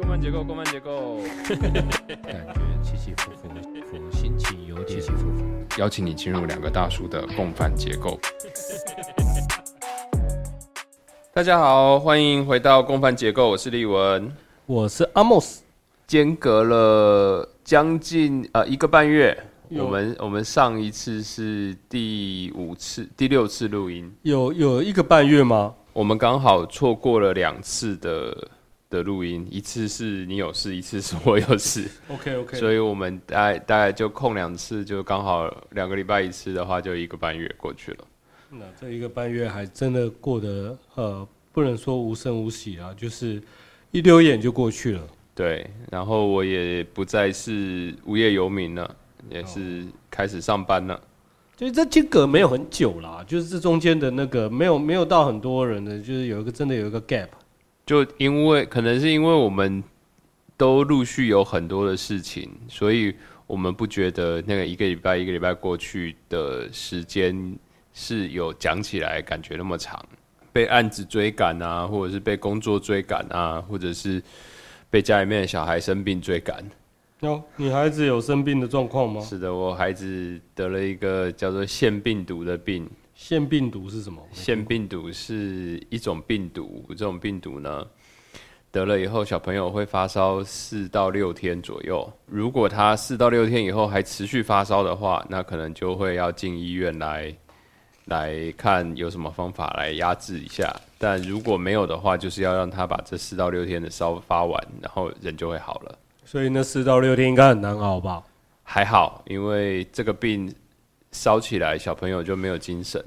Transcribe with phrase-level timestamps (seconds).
[0.00, 3.48] 公办结构，公办结构，感觉起起伏伏，
[3.92, 5.44] 我心情有点起起伏伏。
[5.76, 8.18] 邀请你进入两个大叔的共犯结构。
[11.34, 14.34] 大家好，欢迎回到共犯结构，我是立文。
[14.64, 15.62] 我是阿莫斯，
[16.06, 19.36] 间隔了将近呃一个半月，
[19.68, 25.74] 我们我们上一次是第五次、第六次录音，有有一个半月吗？
[25.92, 28.48] 我们刚好错过了两次的
[28.90, 31.88] 的录音，一次是你有事，一次是我有事。
[32.10, 37.98] OK OK，所以我们大概大概就空两次，就刚好两个礼拜一次的话，就一个半月过去了。
[38.50, 43.40] 那这一个半月还真的过得呃，不能说无声无息啊，就是
[43.92, 45.06] 一溜眼就过去了。
[45.36, 48.96] 对，然后我也不再是无业游民了，
[49.30, 51.00] 也是开始上班了。
[51.56, 57.28] 就是这间隔没有很久啦，就是这中间的那个没有没有到很多人的，就是有一个真的有一个 gap。
[57.90, 59.82] 就因为可能是因为我们
[60.56, 63.12] 都陆续有很多的事情，所以
[63.48, 67.58] 我们不觉得那个一个礼拜一个礼拜过去的时间
[67.92, 70.00] 是有讲起来感觉那么长。
[70.52, 74.22] 被案子追赶啊，或者是被工作追赶啊，或者是
[74.88, 76.64] 被家里面的小孩生病追赶。
[77.22, 79.20] 哦，你孩子有生病的状况吗？
[79.20, 82.88] 是的，我孩子得了一个叫做腺病毒的病。
[83.30, 84.20] 腺病毒是什么？
[84.32, 87.86] 腺病毒是一种病毒，这种病毒呢，
[88.72, 92.12] 得了以后，小朋友会发烧四到六天左右。
[92.26, 97.32] 如果他四到六天以后还持续发烧的话，那可能就会要进医院来
[98.06, 100.74] 来看有什么方法来压制一下。
[100.98, 105.96] 但如果没有的话，就是要让他把这四到六天的烧发完，然后人就会好了。
[106.24, 108.24] 所以那四到六天应该很难熬吧？
[108.64, 110.52] 还好，因为这个病
[111.12, 113.04] 烧起来，小朋友就没有精神，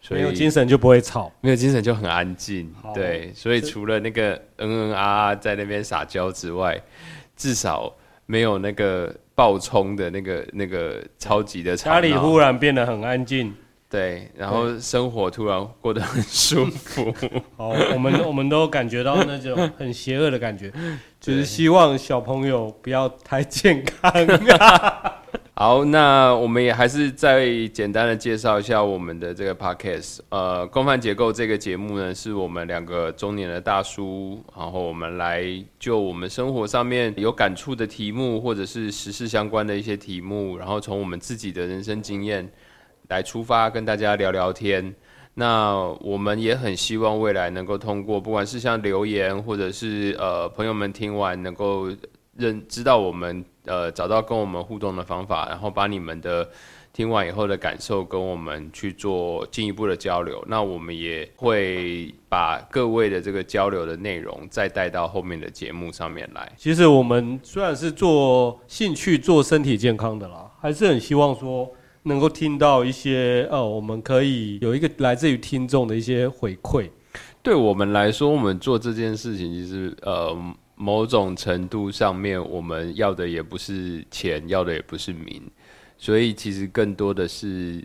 [0.00, 1.32] 所以没有精神就不会吵。
[1.40, 6.80] 没有精神就很安静好，对，所以除了那个嗯嗯啊啊在那边撒娇之外，
[7.36, 7.94] 至少
[8.26, 13.54] 没有那个爆冲的那个那个超级的吵闹家里忽然变得很安静。
[13.88, 17.14] 对，然后生活突然过得很舒服，
[17.56, 20.72] 好，我们我们都感觉到那种很邪恶的感觉，
[21.20, 24.12] 就是希望小朋友不要太健康。
[25.58, 30.18] 好，那我们也还是再简单的介绍一下我们的这个 podcast。
[30.28, 35.46] 呃，共犯结构这个节目呢，是我们两个中年的大叔，然后我们来
[35.78, 42.46] 就我们生活上面有感触的题目，或者是时事相关的一些题目，然后从我们自己的人生经验
[43.08, 44.94] 来出发，跟大家聊聊天。
[45.32, 51.88] 那我们也很希望未来能够通过，不管是像留言，或者是呃朋友们听完能够
[52.36, 56.48] 认知道我们呃找到跟我们互动的方法，然后把你们的
[56.92, 60.42] 听完以后的感受跟我们去做进一步的交流。
[60.48, 66.50] 那我们也会把各位的这个交流的内容再带到后面的节目上面来。
[66.56, 71.70] 其实我们虽然是做兴趣、做身体健康的啦，还是很希望说
[72.04, 76.88] 能够听到一些呃，我们可以有一个来自于听众的一些回馈。
[77.42, 80.36] 对我们来说，我们做这件事情，其实呃
[80.76, 85.42] 某种程度上面，我们要的也不是钱，要的也不是名，
[85.98, 87.82] 所以其实更多的是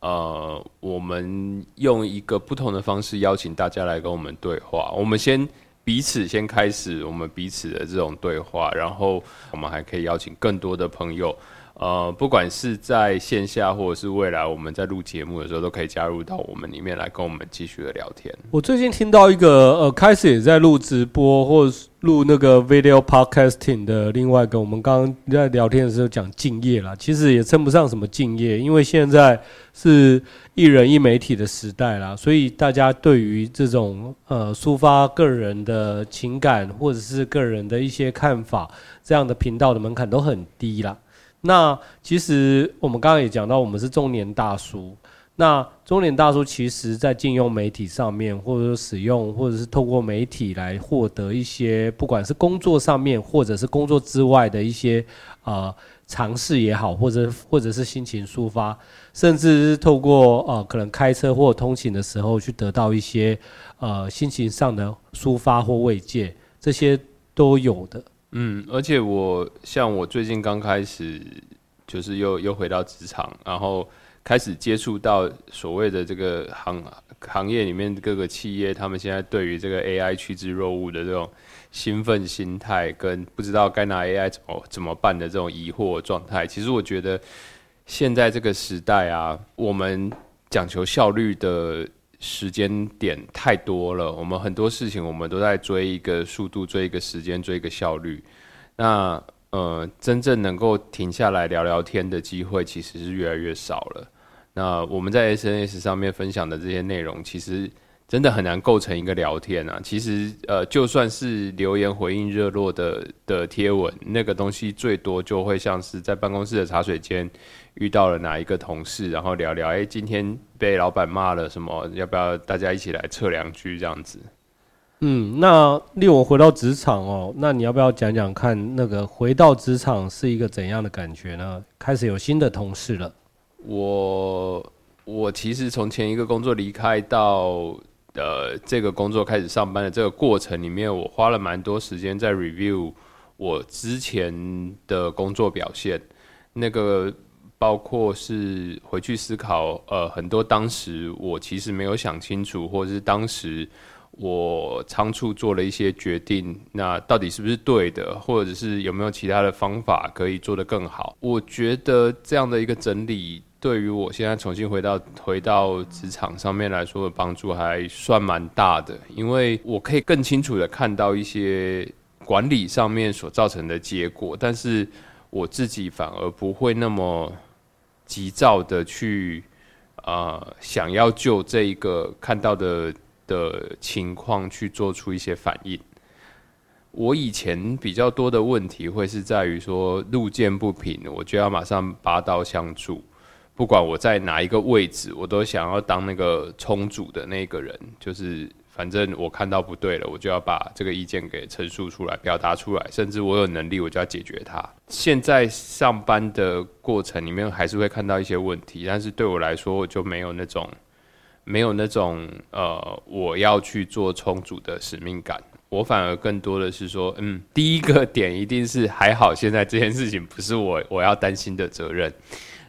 [0.00, 4.92] 呃，我们用一个不同的方式邀请大家来跟我们对话。
[4.96, 5.48] 我们先
[5.84, 9.22] 彼此先开始我们彼此的这种对话，然后
[9.52, 11.36] 我们还可以邀请更多的朋友。
[11.82, 18.32] 呃，不管是在线下或者是未来我们在录节目的时候，都可以加入到我们里面来跟我们继续的聊天。
[18.52, 29.40] 我最近听到一个呃，开始也在录直播或是录那个 video podcasting 的另外一个，我们刚刚在聊天的时候讲敬业啦，其实也称不上什么敬业，因为现在
[29.72, 30.22] 是
[30.54, 38.70] 一人一媒体的时代啦，所以大家对于这种呃抒发个人的情感或者是个人的一些看法
[39.02, 40.96] 这样的频道的门槛都很低啦。
[41.42, 44.96] 那其实我们刚刚也讲到，我们是中年大叔。
[45.34, 55.04] 那中年大叔其实在禁用媒体上面，或者说使用，或者是透过媒体来获得一些，不管是工作上面，或者是工作之外的一些
[55.44, 55.74] 呃
[56.06, 58.78] 尝试也好，或者或者是心情抒发，
[59.14, 63.36] 甚至是透过呃可能开车或通勤的时候去得到一些
[63.80, 67.00] 呃心情上的抒发或慰藉，这些
[67.34, 68.04] 都有的。
[68.32, 71.20] 嗯，而且我像我最近刚开始，
[71.86, 73.86] 就是又又回到职场，然后
[74.24, 76.82] 开始接触到所谓的这个行
[77.20, 81.30] 行业里面各个企业，他们现在对于这个 AI 趋之若鹜的这种
[81.70, 87.20] 兴奋心态，跟不知道该拿 AI 怎么怎么办的这种疑惑状态，其实我觉得
[87.84, 90.10] 现在这个时代啊，我们
[90.48, 91.86] 讲求效率的
[92.22, 98.22] 时间点太多了，我们很多事情我们都在追一个速度，追一个时间，追一个效率。
[98.76, 99.20] 那
[99.50, 104.08] 呃，真正能够停下来聊聊天的机会，其实是越来越少了。
[104.54, 107.68] 那我们在 SNS 上面分享的这些内容，其实
[108.06, 109.80] 真的很难构成一个聊天啊。
[109.82, 117.28] 其实呃，就算是留言回应热络的的贴文，那个东西最多就会像是在办公室的茶水间
[117.74, 121.88] 遇到了哪一个同事，然后聊聊，哎，今天被老板骂了什么？
[121.94, 124.18] 要不要大家一起来测量句这样子？
[125.04, 131.64] 嗯，那令我回到职场哦，那你要不要讲讲看，那个回到职场是一个怎样的感觉呢？
[131.78, 133.12] 开始有新的同事了。
[133.64, 134.72] 我
[135.04, 137.76] 我其实从前一个工作离开到
[138.14, 142.92] 呃这个工作开始上班的这个过程里面，我花了蛮多时间在 review
[143.36, 146.00] 我之前的工作表现，
[146.52, 147.12] 那个
[147.62, 153.68] 包括是回去思考呃很多当时我其实没有想清楚，或者是当时。
[154.18, 161.16] 我仓促做了一些决定，那到底是不是对的，或者是有没有其他的方法可以做得更好？
[161.20, 171.90] 我觉得这样的一个整理，对于我现在重新回到回到职场上面来说的帮助还算蛮大的，因为我可以更清楚的看到一些
[172.22, 174.86] 管理上面所造成的结果，但是
[175.30, 177.32] 我自己反而不会那么
[178.12, 179.42] 急躁的去
[179.96, 182.92] 啊想要就这一个看到的。
[183.24, 185.78] 的情况去做出一些反应。
[186.90, 193.02] 我以前比较多的问题会是在于说路见不平，我就要马上拔刀相助。
[193.54, 197.78] 不管我在哪一个位置，我都想要当那个冲主的那个人。
[197.98, 202.84] 就是反正我看到不对了，我就要把这个意见给陈述出来、表达出来。
[202.90, 204.60] 甚至我有能力，我就要解决它。
[204.88, 210.68] 现在上班的过程里面，还是会看到一些问题，但是对我来说，我就没有那种。
[211.44, 222.14] 没有那种呃，我要去做充足的使命感，我反而更多的是说，嗯，第一个点一定是还好，现在这件事情不是我我要担心的责任。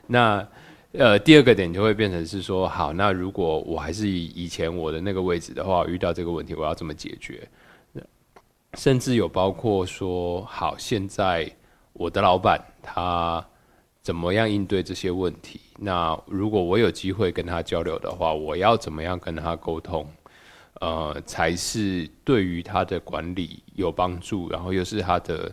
[0.07, 0.43] 那
[0.93, 7.47] 呃，第二个点就会变成是说，好，那如果我还是以以前我的那个位置的话，遇到这个问题，我要怎么解决？
[8.75, 11.51] 甚至有包括说，好，现在
[11.93, 13.45] 我的老板他。
[14.03, 15.61] 怎么样应对这些问题？
[15.79, 20.05] 那如果我有机会跟他交流的话，我要怎么样跟他沟通？
[20.81, 25.49] 呃，才是对于他的管理有帮助，然后又是他的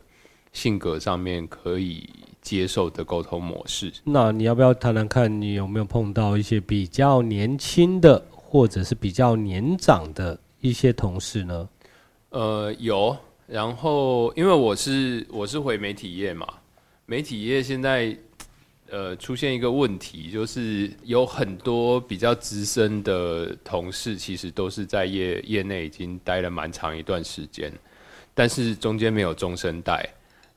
[0.53, 2.11] 性格上面可以
[2.41, 3.93] 接受的沟通模式。
[4.05, 11.69] 那你要不要谈谈看你有没有碰到一些比较年轻的，或者是比较年长的一些同事呢？
[12.31, 13.17] 呃，有。
[13.47, 16.47] 然后因为我是我是回媒体业嘛，
[17.07, 18.17] 媒体业现在。
[18.93, 27.73] 呃，出现一个问题，就是有很多比较资深的同事，其实都是在业业内已经待了蛮长一段时间，
[28.35, 30.05] 但是中间没有中生代，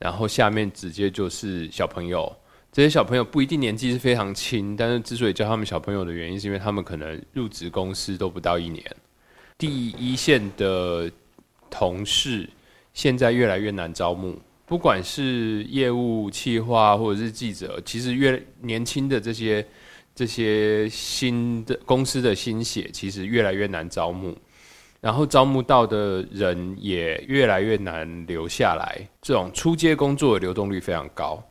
[0.03, 2.29] 然后下面直接就是小朋友。
[2.73, 8.83] 这些小朋友不一定年纪是非常轻，但是之所以叫他们小朋友的原因，是因为他们可能入职公司都不到一年。
[9.57, 11.09] 第一线的
[11.69, 12.49] 同事
[12.93, 14.37] 现在越来越难招募。
[14.65, 19.65] 不管是业务企划或者是记者，其实越年轻的这些
[20.13, 24.35] 这些新的公司的新血，其实越来越难招募，
[25.03, 29.05] 然后招募到的人也越来越难留下来。
[29.21, 31.43] 这种出街工作的流动率非常高，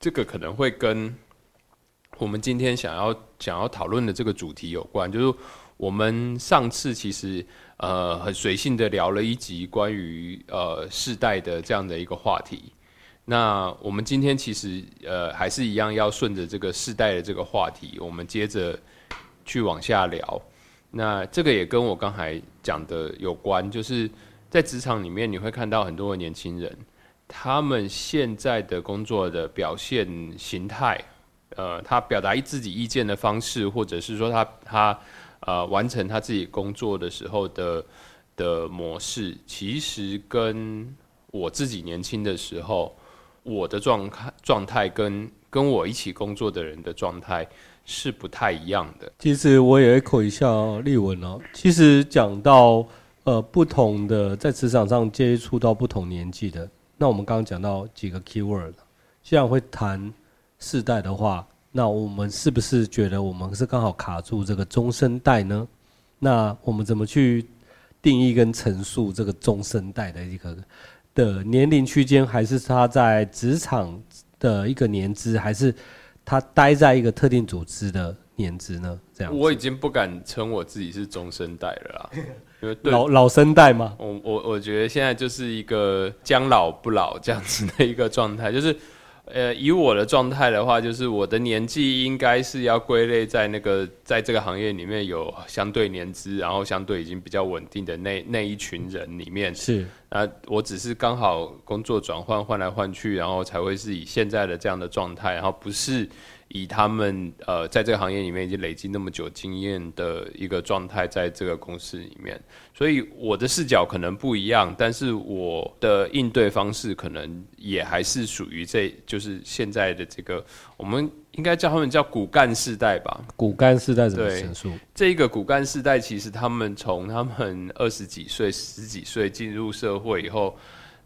[0.00, 1.14] 这个可能会跟
[2.18, 5.10] 我们今天想要想要讨论的这个主题有关。
[5.12, 5.38] 就是
[5.76, 7.46] 我们上次其实。
[7.80, 12.72] 呃，很随性的聊了一集关于呃世代的这样的一个话题。
[13.24, 18.76] 那我们今天其实呃还是一样要顺着这个世代的这个话题，我们接着
[19.44, 20.42] 去往下聊。
[20.90, 24.10] 那这个也跟我刚才讲的有关，就是
[24.50, 26.76] 在职场里面你会看到很多的年轻人，
[27.26, 30.06] 他们现在的工作的表现
[30.38, 31.02] 形态，
[31.56, 34.98] 呃，他表达自己意见的方式，或者是说他他。
[35.42, 37.82] 呃，完成他自己工作的时候的
[38.34, 40.92] 的模式，其实跟
[41.30, 42.94] 我自己年轻的时候
[43.44, 47.48] 我的状态状态跟跟我一起工作的人的状态
[47.88, 49.10] 是不太一样的。
[49.18, 50.46] 其实我也口一下
[50.84, 51.40] 例文哦。
[51.54, 52.86] 其实讲到
[53.24, 56.68] 呃不同的在职场上接触到不同年纪的，
[56.98, 58.74] 那我们刚刚讲到几个 key word，
[59.22, 60.12] 既然会谈
[60.58, 61.44] 世代的话。
[61.70, 65.68] 那我们是不是觉得我们是刚好卡住这个中生代呢？
[66.18, 67.46] 那我们怎么去
[68.00, 70.56] 定义跟陈述这个中生代的一个
[71.14, 72.26] 的年龄区间？
[72.26, 74.02] 还是他在职场
[74.40, 75.72] 的一个年资，还是
[76.28, 79.00] 他待在一个特定组织的年资呢？
[79.14, 82.10] 这样，我已经不敢称我自己是中生代了啦，
[82.60, 88.76] 因为对老老生代嘛，我我我觉得现在就是一个将老不老这样子的一个状态，就是
[89.32, 99.54] 呃，以我的状态的话，就是我的年纪应该是要归类在那个在这个行业里面有相对年资，然后相对已经比较稳定的那那一群人里面。
[99.54, 106.08] 是啊，我只是刚好工作转换换来换去，然后才会是以现在的这样的状态，然后不是
[106.48, 112.40] 以他们呃在这个行业里面已经累积那么久经验的一个状态，在这个公司里面，
[112.74, 120.44] 所以我的视角可能不一样，但是我的应对方式可能也还是属于这就是现在的这个，
[120.76, 123.20] 我们应该叫他们叫骨干世代吧。
[123.36, 124.72] 骨干世代怎么对陈述？
[124.94, 130.58] 这个骨干世代，其实他们从他们二十几岁、十几岁进入社会以后，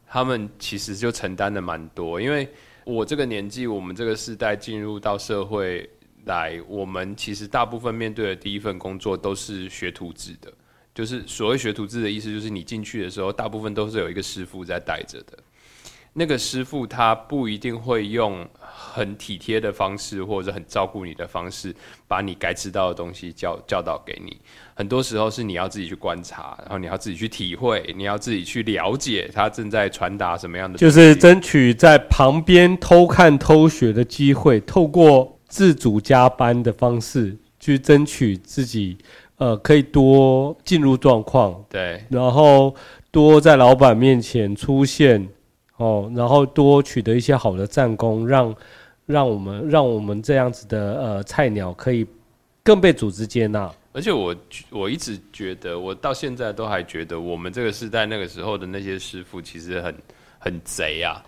[0.07, 2.21] 他们其实就承担的蛮多。
[2.21, 2.49] 因为
[2.85, 5.89] 我这个年纪，我们这个时代进入到社会
[6.25, 10.53] 来，我们其实大部分面对的第一份工作都是学徒制的。
[10.95, 15.39] 就是所谓学徒制的意思，就是你进去的时候，大部分都是有一个师傅在带着的。
[16.15, 21.75] 那个师傅他不一定会用很体贴的方式，或者很照顾你的方式，
[22.07, 24.37] 把你该知道的东西教教导给你。
[24.75, 30.79] 很多时候是你要自己去观察，然后你要自己去体会，你要自己去了解他正在传达什么样的。
[30.79, 38.99] 就是争取在旁边偷看偷学的机会，透过自主加班的方式去争取自己，
[39.37, 42.75] 呃，可以多进入状况，对然后
[43.11, 45.29] 多在老板面前出现，
[45.83, 48.55] 哦，然后多取得一些好的战功，让
[49.07, 52.07] 让我们让我们这样子的呃菜鸟可以
[52.63, 53.69] 更被组织接纳。
[53.93, 54.35] 而且我
[54.71, 59.95] 我一直觉得，我到现在都还觉得，我们这个时代那个时候的那些师傅其实很
[60.39, 61.21] 很贼啊，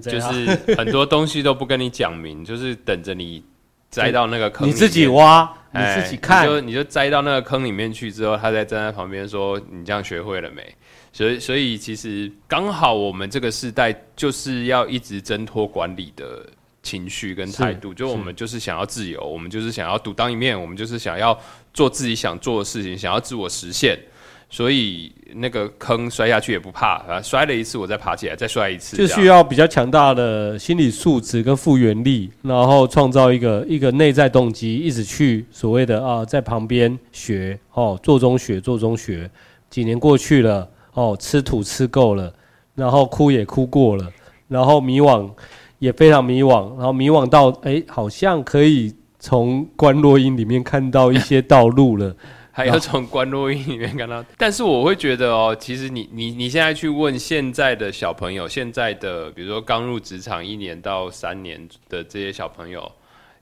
[0.00, 3.42] 就是很多东西都不跟你讲明， 就是等着你
[3.90, 10.62] 栽到那个坑你自己挖，你哎自己看你，就你就栽到那个坑里面去之后，他再站在旁边说：“你这样学会了没？”
[11.16, 16.44] 所以，所以其实刚好我们这个时代就是要一直挣脱管理的
[16.82, 21.38] 情绪跟态度，就我们就是想要自由，我们就是想要独当一面，我们就是想要
[21.72, 23.98] 做自己想做的事情，想要自我实现。
[24.50, 39.30] 所以那个坑摔下去也不怕，啊，摔了一次我再爬起来，再摔一次，就需要比较强大的心理素质跟复原力，然后创造一个一个内在动机，一直去所谓的啊，在旁边学哦，做中学，做中学。
[39.68, 42.32] 几年过去了，哦，吃土吃够了，
[42.74, 44.10] 然后哭也哭过了，
[44.48, 45.30] 然后迷惘
[45.78, 52.16] 也非常迷惘，然后迷惘到哎，好像可以从关落音里面看到一些道路了。
[52.56, 62.90] 还要从关落音里面看到，但是我会觉得哦，其实你你你现在去问现在的小朋友，现在的比如说刚入职场一年到三年的这些小朋友，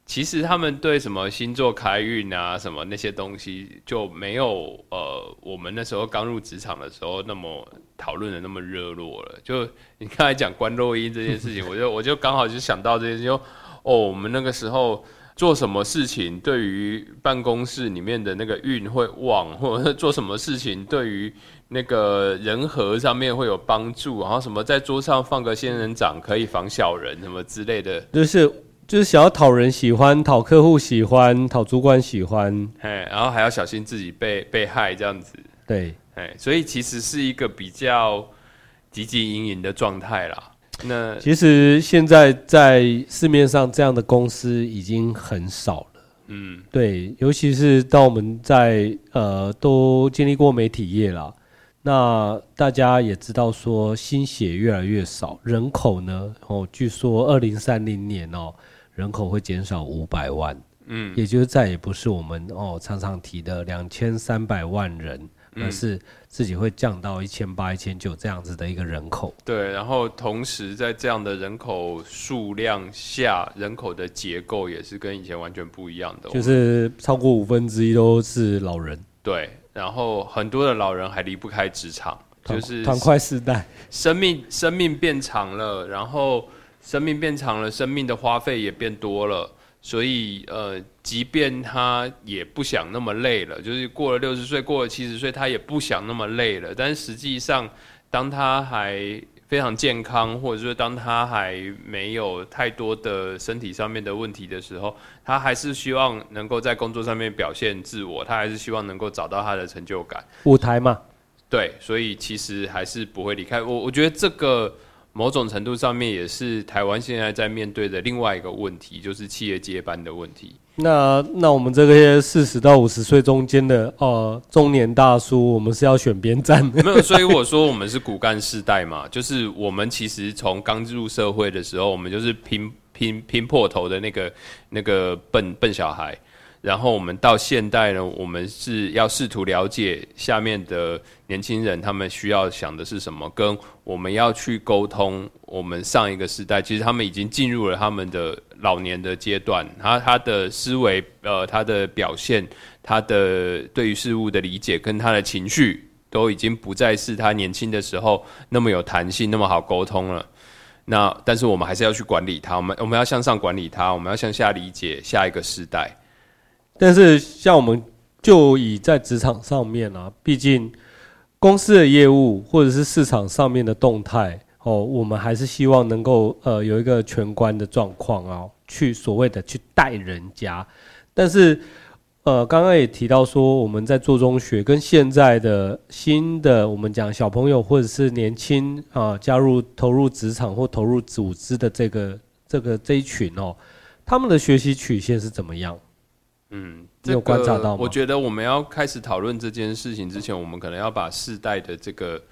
[0.06, 9.38] 其实他们对什么星座开运啊什么那些东西就没有呃我们那时候刚入职场的时候那么讨论的那么热络了。
[9.42, 9.66] 就
[9.99, 13.34] 你刚才讲关录音这件事情， 我就我就刚好就想到这件事情，就
[13.82, 15.04] 哦，我们那个时候。
[15.37, 21.34] 做什么事情对于办公室里面的那个运会旺，或者做什么事情对于
[21.66, 28.49] 那个人和上面会有帮助，然后什么在桌上放个仙人掌可以防小人什么之类的，就是
[28.87, 35.35] 就是想要讨人喜欢，讨客户喜欢，讨主管喜欢，哎，然后还要小心自己被被害这样子，
[35.67, 35.95] 对。
[36.17, 38.21] 哎，所以其实是一个比较
[38.93, 40.53] 汲汲营营的状态啦。
[40.85, 51.35] 那其实现在在市面上这样的公司已经很少了，嗯，对，尤其是当我们在呃都经历过媒体业啦，
[51.83, 58.55] 那大家也知道说新血越来越少，人口呢，哦，据说二零三零年哦，
[58.94, 69.34] 人口会减少五百万，嗯，也就是再也不是我们哦常常提的两千三百万人，嗯而是自己会降到一千八、一千九这样子的一个人口。
[69.44, 76.30] 对，然后同时在这样的人口数量下，人口的结构也是跟以前完全不一样的。
[76.30, 86.48] 就是超过五分之一都是老人，对，然后很多的老人还离不开职场，就是团块世代，生命生命变长了，然后
[86.85, 89.50] 生命变长了，生命的花费也变多了，
[89.81, 96.75] 所以呃，即便他也不想那么累了，就是过了六十岁，过了七十岁，他也不想那么累了。
[96.75, 97.69] 但是实际上，
[98.11, 99.00] 当他还
[99.49, 110.23] 非常健康，或者说当他还没有太多的身体上面的问题的时候，他还是希望能够在工作上面表现自我，他还是希望能够找到他的成就感。
[110.45, 111.00] 舞台嘛，
[111.49, 113.81] 对，所以其实还是不会离开我。
[113.81, 114.75] 我觉得这个
[115.14, 120.56] 某种程度上面也是台湾现在在面对的另外一个问题，就是企业接班的问题。
[120.75, 126.83] 那那我们这些四十到五十岁中间的呃中年大叔，我们是要选边站的。
[126.85, 134.33] 没有，所以我说我们是骨干世代嘛， 就是我们其实从刚入社会的时候，我们就是拼拼拼破头的那个
[134.68, 136.18] 那个笨笨小孩。
[136.64, 143.54] 然后我们到现代呢，我们是要试图了解下面的年轻人他们需要想的是什么，跟
[143.85, 145.28] 我们要去沟通。
[145.42, 152.49] 我们上一个时代，其实他们已经进入了他们的老年的阶段，他他的思维，呃，他的表现，
[152.83, 160.25] 他的对于事物的理解，跟他的情绪，都已经不再是他年轻的时候那么有弹性，那么好沟通了。
[160.87, 165.94] 那但是我们还是要去管理他，我们我们要向上管理他，我们要向下理解下一个时代。
[166.76, 167.81] 但是，像我们
[168.21, 170.73] 就以在职场上面啊，毕竟
[171.38, 180.66] 公司的业务或者是市场上面的动态哦，我们还是希望能够呃有一个全观的状况啊，去所谓的去带人家。
[181.12, 181.61] 但是，
[182.25, 193.54] 呃，刚刚也提到说，我们在做中学跟现在的新的我们讲小朋友或者是年轻啊，加入投入职场或投入组织的这个这个这一群哦，
[194.04, 195.78] 他们的学习曲线是怎么样？
[196.56, 197.78] 嗯，有观察到吗？
[197.80, 202.23] 我觉得我们要开始讨论这件事情之前，我们可能要把世代的这个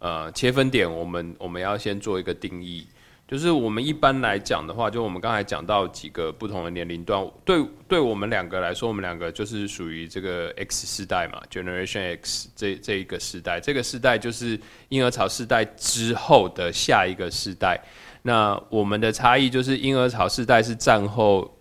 [0.00, 2.84] 呃切分点，我们我们要先做一个定义。
[3.28, 14.58] 就是我们一般来讲的话，就我们刚才讲到几个不同的年龄段，对对我们两个来说，我们两个就是属于这个 X 世代嘛，Generation X 这这一个世代，这个世代就是
[14.88, 17.80] 婴儿潮世代之后的下一个世代。
[18.22, 21.54] 那我们的差异就是婴儿潮世代是战后。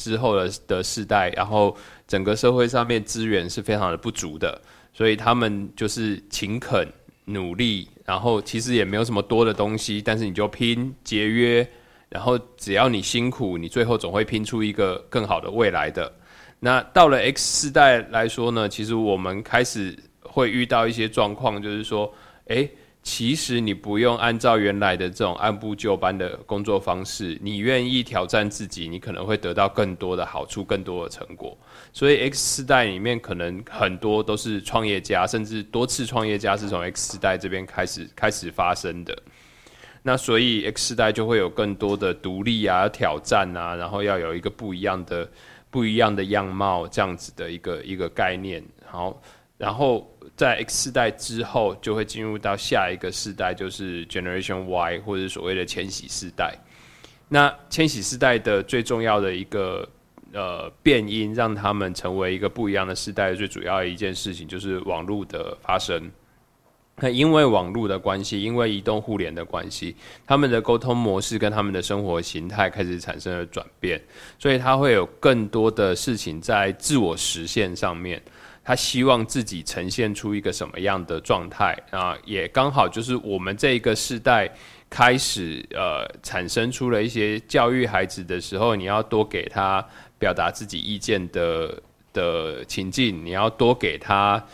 [0.00, 1.76] 之后的的世代，然后
[2.08, 4.58] 整个社会上面资源是非常的不足的，
[4.94, 6.90] 所以他们就是勤恳
[7.26, 11.68] 努力，然后其实也没有什么多的东西，但是你就拼节约，
[12.08, 16.10] 然后只要你辛苦，你最后总会拼出一个更好的未来的。
[16.60, 22.10] 那到了 X 世代来说呢，其实我们开始会遇到一些状况，就是说，
[22.46, 22.70] 诶。
[23.02, 31.56] 其实你不用按照原来的这种按部就班的工作方式，你愿意挑战自己，你可能会得到更多的好处、更多的成果。
[31.94, 39.16] 所以 X 世代里面可能很多都是创业家，甚至多次创业家是从 X 世代这边开始开始发生的。
[40.02, 45.26] 那所以 X 世代就会有更多的独立啊、挑战啊，然后要有一个不一样的、
[45.70, 48.62] 不一样的样貌这样子的一个一个概念。
[48.84, 49.22] 好，
[49.56, 50.06] 然后。
[50.40, 56.56] 在 X 世代之后，就会进入到下一个世代，就是 Generation Y 或者所谓的千禧世代。
[57.28, 59.86] 那千禧世代的最重要的一个
[60.32, 66.10] 呃变因，让他们成为一个不一样的世代，最主要的一件事情就是网络的发生。
[66.96, 69.94] 那因为网络的关系，因为移动互联的关系，
[70.26, 74.02] 他们的沟通模式跟他们的生活形态开始产生了转变，
[74.38, 78.22] 所以他会有更多的事情在自我实现上面。
[78.62, 82.16] 他希望自己呈现出一个什么样的状态啊？
[82.24, 84.48] 也刚好就是我们这个时代
[84.88, 89.84] 开始呃，产生出了一些教育孩子的时候，你要多给他
[90.18, 94.44] 表达自己意见的的情境，你要多给他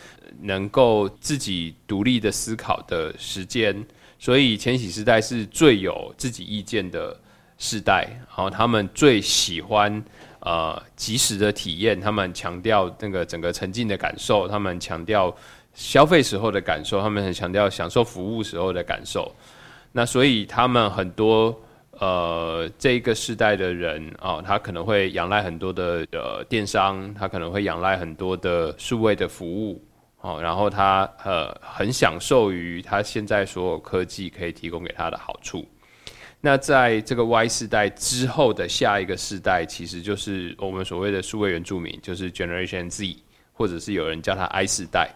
[0.40, 3.85] 能够自己独立的思考的时间。
[4.19, 7.19] 所以千禧时代是最有自己意见的
[7.59, 10.03] 时代，然后他们最喜欢。
[10.47, 15.35] 呃，及时的体验，他们强调那个整个沉浸的感受，他们强调
[15.75, 19.35] 消费时候的感受，他们很强调享受服务时候的感受。
[19.91, 21.53] 那所以他们很多
[21.99, 29.83] 呃这一个时代的人啊，他可能会仰赖很多的呃电商，他可能会仰赖很多的数位的服务，
[30.21, 35.67] 哦，然后他呃很享受于他现在所有科技可以提供给他的好处。
[36.47, 43.17] 那在这个 Y 世代之后的下一个世代，其实就是我们所谓的数位原住民，就是 Generation Z，
[43.53, 45.11] 或者是有人叫他 I 世代。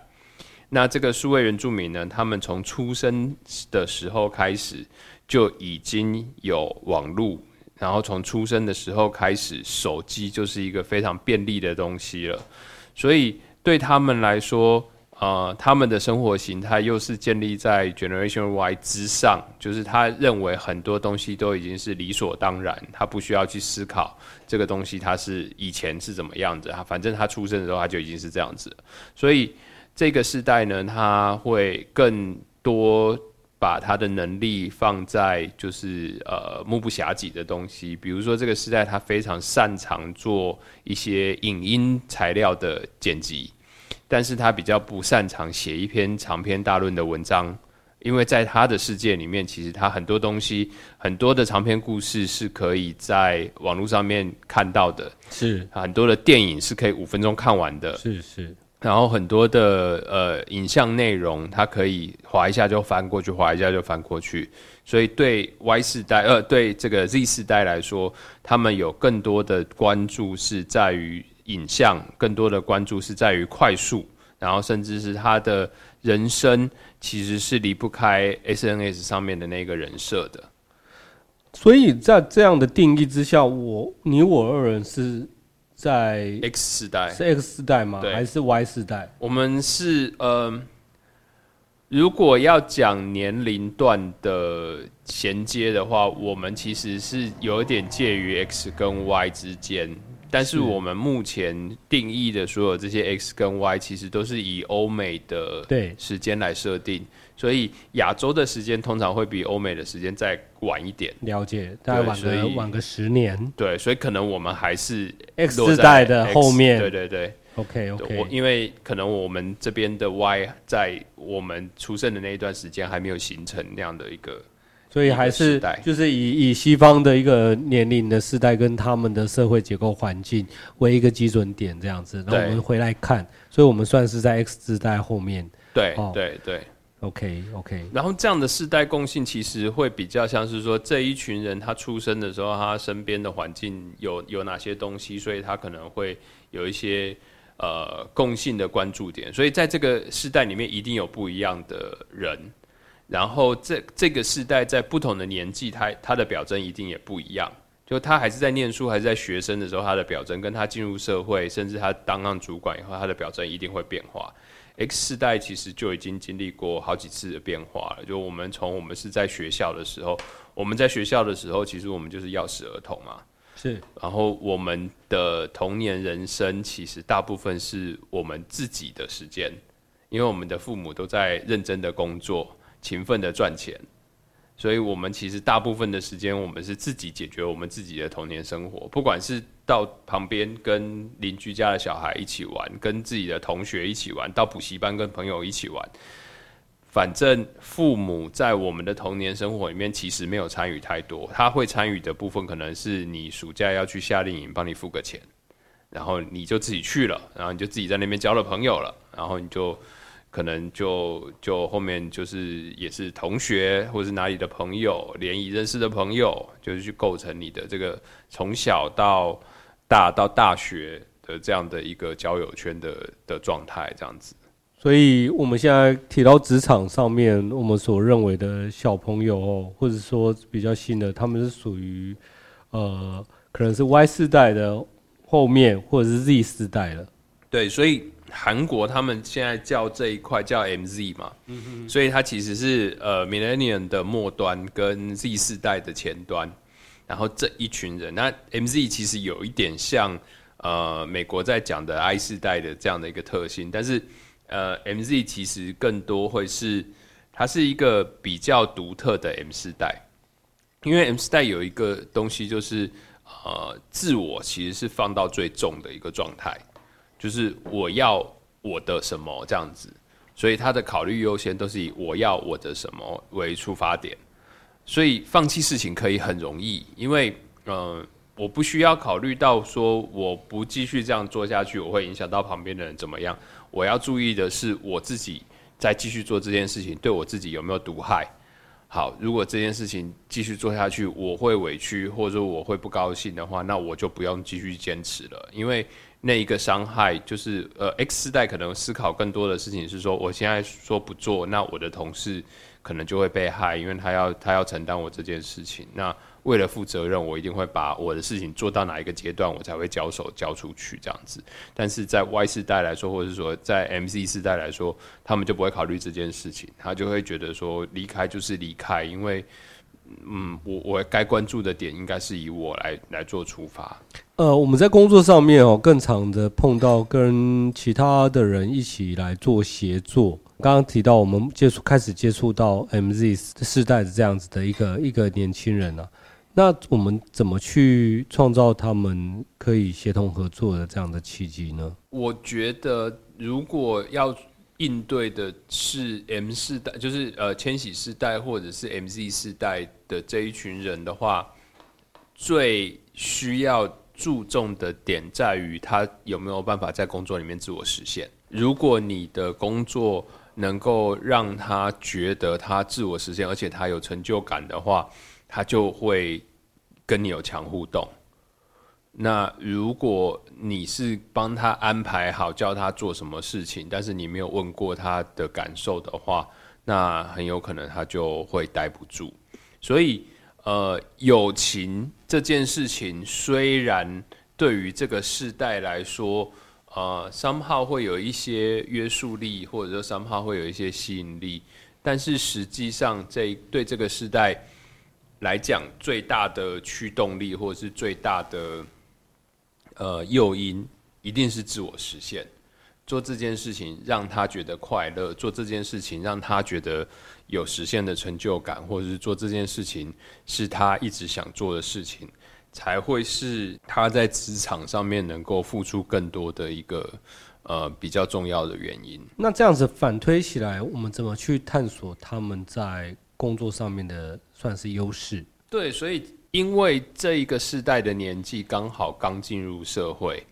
[0.71, 3.37] 那这个数位原住民呢，他们从出生
[3.71, 4.85] 的时候开始
[5.29, 7.39] 就已经有网络，
[7.79, 12.45] 然后从出生的时候开始，手机就是一个非常便利的东西了，
[12.93, 14.85] 所以对他们来说。
[15.21, 28.75] 呃，他们的生活形态又是建立在 Generation Y 之上，就是他认为很多东西都已经是理所当然，他不需要去思考这个东西它是以前是怎么样子，他反正他出生的时候他就已经是这样子，
[29.15, 29.55] 所以
[29.95, 33.15] 这个时代呢，他会更多
[33.59, 43.53] 把他的能力放在就是呃目不暇给的东西，比如说这个时代他非常擅长做一些影音材料的剪辑。
[44.11, 47.57] 但是他比较不擅长写一篇长篇大论的文章，
[48.01, 50.69] 因为在他的世界里面，其实他很多东西，
[50.99, 55.65] 很多的长篇故事是可以在网络上面看到的，是。
[55.71, 64.51] 很多的电影是可以五分钟看完的，是是，然后很多的呃影像内容，它可以划一下就翻过去，划一下就翻过去。
[64.85, 74.07] 所以对 Y 世代呃对这个 Z 世代来说，他们有更多的关注是在于影像，更多的关注是在于快速，
[74.39, 75.71] 然后甚至是他的
[76.03, 80.43] 人生其实是离不开 SNS 上面的那个人设的。
[81.53, 85.29] 所以在这样的定义之下，我你我二人是
[85.75, 88.01] 在 X 时代是 X 时代吗？
[88.03, 89.13] 还是 Y 时代？
[89.19, 90.63] 我们是呃，
[91.89, 99.97] 如果要讲年龄段的衔接的话，我们其实是有一点介于 X 跟 Y 之间。
[100.31, 107.05] 但是是我们目前定义的所有这些 X 跟 Y，其实都是以欧美的对时间来设定，
[107.37, 111.13] 所以亚洲的时间通常会比欧美的时间再晚一点。
[111.21, 113.53] 了解，大概晚个晚个十年。
[113.57, 117.35] 对，所以可能我们还是 X 落在世代的后面对对对。
[117.57, 124.41] OK OK，我因为可能我们这边的 Y 在我们出生的那一段时间还没有形成那样的一个，
[124.91, 130.47] 所以还是就是以以西方的一个年龄的世代跟他们的社会结构环境
[130.79, 135.49] 为一个基准点这样子，然后我们回来看，所以我们算是在 X 世代后面。
[135.73, 136.61] 对、哦对对。
[137.01, 146.19] OK OK，然后这样的世代共性其实会比较像是说这一群人他出生的时候，他身边的环境有有哪些东西，所以他可能会
[146.51, 147.17] 有一些
[147.57, 152.39] 呃共性的关注点，所以在这个世代里面一定有不一样的人。
[153.11, 157.51] 然后这这个世代在不同的年纪，他他的表征一定也不一样。
[157.85, 164.33] 就他还是在念书，还是在学生的时候，他的表征跟他进入社会，甚至他当上主管以后，他的表征一定会变化。
[164.77, 168.05] X 世代其实就已经经历过好几次的变化了。
[168.05, 170.17] 就我们从我们是在学校的时候，
[170.55, 173.21] 我们在学校的时候，其实我们就是钥匙儿童嘛。
[173.57, 179.53] 是然后我们的童年人生，其实大部分是我们自己的时间，
[180.11, 183.79] 因为我们的父母都在认真的工作，勤奋的赚钱，
[184.57, 195.89] 所以我们其实大部分的时间，我们是自己解决我们自己的童年生活，不管是到旁边跟邻居家的小孩一起玩，跟自己的同学一起玩，到补习班跟朋友一起玩。
[196.89, 205.21] 反正父母在我们的童年生活里面其实没有参与太多，他会参与的部分可能是你暑假要去夏令营，帮你付个钱，
[205.89, 209.79] 然后你就自己去了，然后你就自己在那边交了朋友了，然后你就
[210.31, 219.39] 可能就就后面就是也是同学或是哪里的朋友联谊认识的朋友，就是去构成你的这个从小到
[219.89, 224.35] 大到大学的这样的一个交友圈的的状态，这样子。
[224.79, 232.17] 所以我们现在提到职场上面，我们所认为的小朋友哦，或者说比较新的，他们是属于
[232.71, 234.83] 呃，可能是 Y 世代的
[235.27, 237.07] 后面，或者是 Z 世代了。
[237.51, 241.33] 对，所以韩国他们现在叫这一块叫 MZ 嘛，
[241.89, 246.51] 所以它其实是呃 Millennium 的末端跟 Z 世代的前端，
[247.07, 250.19] 然后这一群人，那 MZ 其实有一点像
[250.59, 254.03] 呃美国在讲的 I 世代的这样的一个特性，但是
[254.47, 256.85] 呃 MZ 其实更多会是
[257.33, 260.07] 它是一个比较独特的 M 世代，
[260.85, 262.91] 因为 M 世代有一个东西就是
[263.25, 266.57] 呃自我其实是放到最重的一个状态。
[267.21, 268.27] 就是我要
[268.63, 269.93] 我的什么这样子，
[270.35, 274.17] 所以他的考虑优先都是以我要我的什么为出发点，
[274.87, 278.03] 所以放弃事情可以很容易，因为呃
[278.37, 283.39] 我不需要考虑到说我不继续这样做下去，我会影响到旁边的人怎么样。
[283.71, 285.43] 我要注意的是我自己
[285.79, 288.27] 在继续做这件事情对我自己有没有毒害。
[288.89, 295.87] 好，如果这件事情继续做下去，我会委屈或者说我会不高兴的话，那我就不用继续坚持了，因为
[296.23, 302.45] 那一个伤害就是呃，X 世代可能思考更多的事情是说，我现在说不做，那我的同事
[302.83, 305.89] 可能就会被害，因为他要他要承担我这件事情。
[305.95, 311.43] 那为了负责任，我一定会把我的事情做到哪一个阶段，我才会交手交出去这样子。
[311.73, 319.43] 但是在 Y 世代来说，或者是说在 MC 世代来说，他们就不会考虑这件事情，他就会觉得说离开就是离开，因为
[320.27, 323.99] 嗯，我我该关注的点应该是以我来来做出发。
[324.41, 330.41] 呃，我们在工作上面哦，更常的碰到跟其他的人一起来做协作。
[330.61, 336.09] 刚刚提到我们接触开始接触到 MZ 世代的这样子的一个一个年轻人啊，
[336.55, 341.95] 那我们怎么去创造他们可以协同合作的这样的契机呢？
[342.09, 344.35] 我觉得如果要
[344.79, 351.47] 应对的是 M 世代，就是呃千禧世代或者是 MZ 世代的这一群人的话，
[352.35, 353.87] 最需要
[354.21, 358.29] 注重的点在于他有没有办法在工作里面自我实现。
[358.51, 365.09] 如果你的工作能够让他觉得他自我实现，而且他有成就感的话，
[365.49, 366.45] 他就会
[367.07, 368.07] 跟你有强互动。
[369.13, 376.47] 那如果你是帮他安排好，叫他做什么事情，但是你没有问过他的感受的话，
[376.85, 379.33] 那很有可能他就会待不住。
[379.81, 380.27] 所以，
[380.65, 384.23] 呃，友情这件事情虽然
[384.57, 386.49] 对于这个世代来说，
[386.95, 391.61] 呃三号会有一些约束力，或者说三号会有一些吸引力，
[392.01, 394.57] 但是实际上，这对这个世代
[395.41, 398.87] 来讲，最大的驱动力，或者是最大的
[399.97, 400.87] 呃诱因，
[401.23, 402.47] 一定是自我实现。
[403.09, 407.05] 做这件事情让他觉得快乐，做这件事情让他觉得
[407.51, 410.13] 有实现的成就感，或者是做这件事情
[410.47, 412.29] 是他一直想做的事情。
[412.73, 417.13] 才会是他在职场上面能够付出更多的一个
[417.65, 419.21] 呃比较重要的原因。
[419.35, 425.45] 那这样子反推起来，我们怎么去探索他们在工作上面的算是优势？
[425.69, 430.47] 对，所以因为这一个世代的年纪刚好刚进入社会，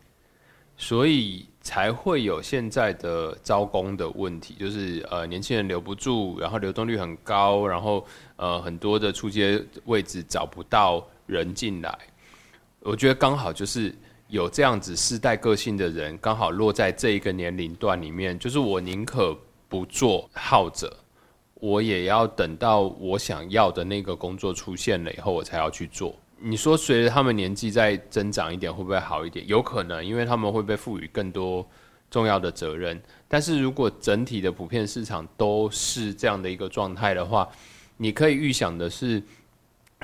[0.77, 11.07] 所以才会有现在的招工的问题，就是呃年轻人留不住，然后流动率很高，然后呃很多的出街位置找不到。
[11.29, 11.99] 人进来，
[12.81, 13.95] 我觉得刚好就是
[14.29, 18.39] 有这样子世代个性的人，刚好落在这一个年龄段里面。
[18.39, 19.37] 就是我宁可
[19.69, 20.91] 不做好者，
[21.53, 26.17] 我也要等到我想要的那个工作出现了以后，我才要去做。
[26.41, 29.47] 你说随着他们年纪再增长一点，会不会好一点？
[29.47, 31.67] 有可能，因为他们会被赋予更多
[32.11, 33.01] 重要的责任。
[33.27, 37.49] 但是如果整体的普遍市场都是这样的一个状态的话，
[37.97, 39.23] 你可以预想的是。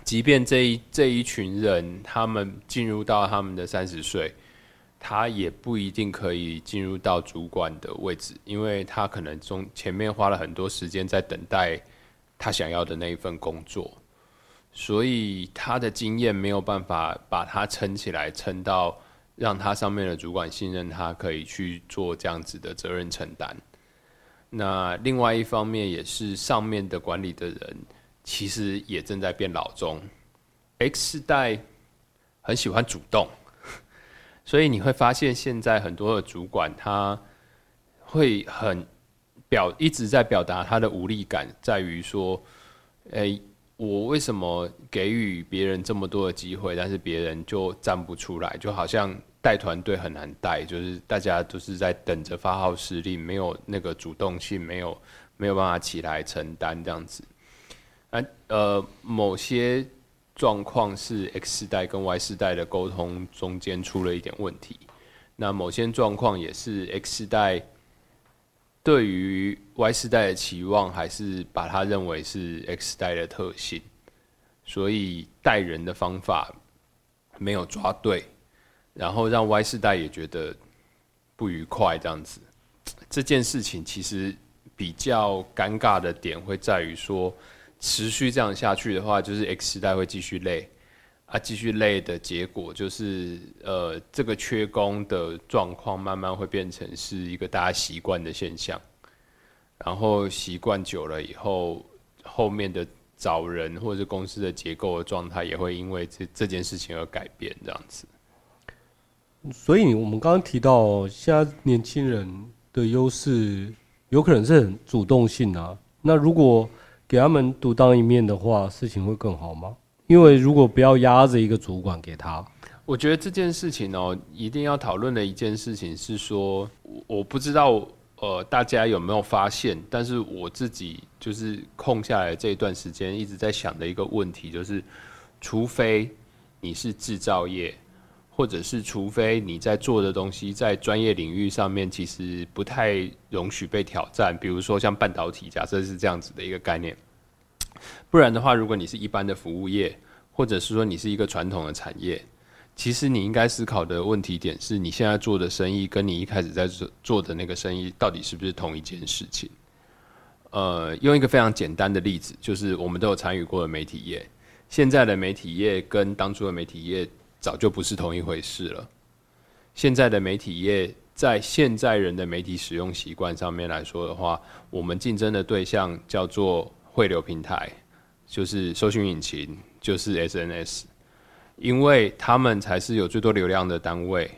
[0.03, 4.35] 即便这一这一群人，他们进入到他们的三十岁，
[4.99, 11.81] 他也不一定可以进入到主管的位置，因为他可能中前面花了很多时间在等待
[12.37, 13.89] 他想要的那一份工作，
[14.75, 19.01] 所以他的经验没有办法把他撑起来，撑到
[19.37, 23.57] 让他上面的主管信任他，可以去做这样子的责任承担。
[24.51, 27.77] 那另外一方面，也是上面的管理的人。
[28.27, 30.01] 其实也正在变老中
[30.79, 31.61] ，X 代
[32.41, 33.29] 很喜欢主动，
[34.47, 37.21] 所以你会发现现在很多的主管他
[38.01, 38.83] 会很
[39.47, 42.43] 表一直在表达他的无力感，在于说，
[43.11, 43.39] 诶，
[43.77, 54.97] 我为什么给予别人这么多的机会，但是别人就站不出来，就好像带团队很难带，就是大家都是在等着发号施令，没有那个主动性，没有
[55.37, 57.25] 没有办法起来承担这样子。
[58.11, 59.85] 那呃，某些
[60.37, 64.79] 状况是 X 世代跟 Y 世代的沟通中间出了一点问题。
[65.35, 67.61] 那某些状况也是 X 世代
[68.85, 73.83] 对于 Y 世代的期望，还是把它认为是 X 世代的特性，
[74.65, 76.55] 所以带人的方法
[77.39, 78.25] 没有抓对，
[78.93, 80.55] 然后让 Y 世代也觉得
[81.35, 81.99] 不愉快。
[81.99, 82.39] 这样子，
[83.11, 84.37] 这件事情其实
[84.77, 87.35] 比较尴尬的点会在于说。
[87.81, 90.67] 持续这样下去的话，就是 X 时代会继续累，
[91.27, 98.81] 啊，继续累的结果就是，呃，这个缺工的状况慢慢会变成是一个大家习惯的现象，
[99.85, 101.85] 然后习惯久了以后，
[102.23, 108.07] 后面的找人或者是公司的结构的状态也会因为这这件事情而改变，这样子。
[109.53, 112.29] 所以，我们刚刚提到，现在年轻人
[112.73, 113.75] 的优势
[114.11, 116.69] 有可能是很主动性啊，那如果
[117.09, 119.77] 给他们独当一面的话，事情会更好吗？
[120.07, 122.45] 因为如果不要压着一个主管给他，
[122.85, 126.69] 我觉得这件事情哦，一定要讨论的一件事情是说，
[127.07, 127.87] 我不知道
[128.17, 134.83] 呃大家有没有发现，但是我自己就是空下来这一段时间一直在想的一个问题，就是
[135.41, 136.11] 除非
[136.61, 137.75] 你是制造业。
[138.37, 146.97] 或者是，除非你在做的东西在专业领域上面其实不太容许被挑战，比如说像半导体，假设是这样子的一个概念。
[148.11, 149.99] 不然的话，如果你是一般的服务业，
[150.33, 152.25] 或者是说你是一个传统的产业，
[152.77, 159.51] 其实你应该思考的问题点是你现在做的生意跟你一开始在做做的那个生意到底是不是同一件事情？
[160.51, 164.29] 呃，用一个非常简单的例子，就是我们都有参与过的媒体业，
[164.69, 167.09] 现在的媒体业跟当初的媒体业。
[167.41, 168.89] 早就不是同一回事了。
[169.75, 177.69] 现在的媒体业在现在人的媒体使用习惯上面来说的话，我们竞争的对象叫做汇流平台，
[178.25, 180.85] 就是搜寻引擎，就是 SNS，
[181.57, 184.31] 因为他们才是有最多流量的单位。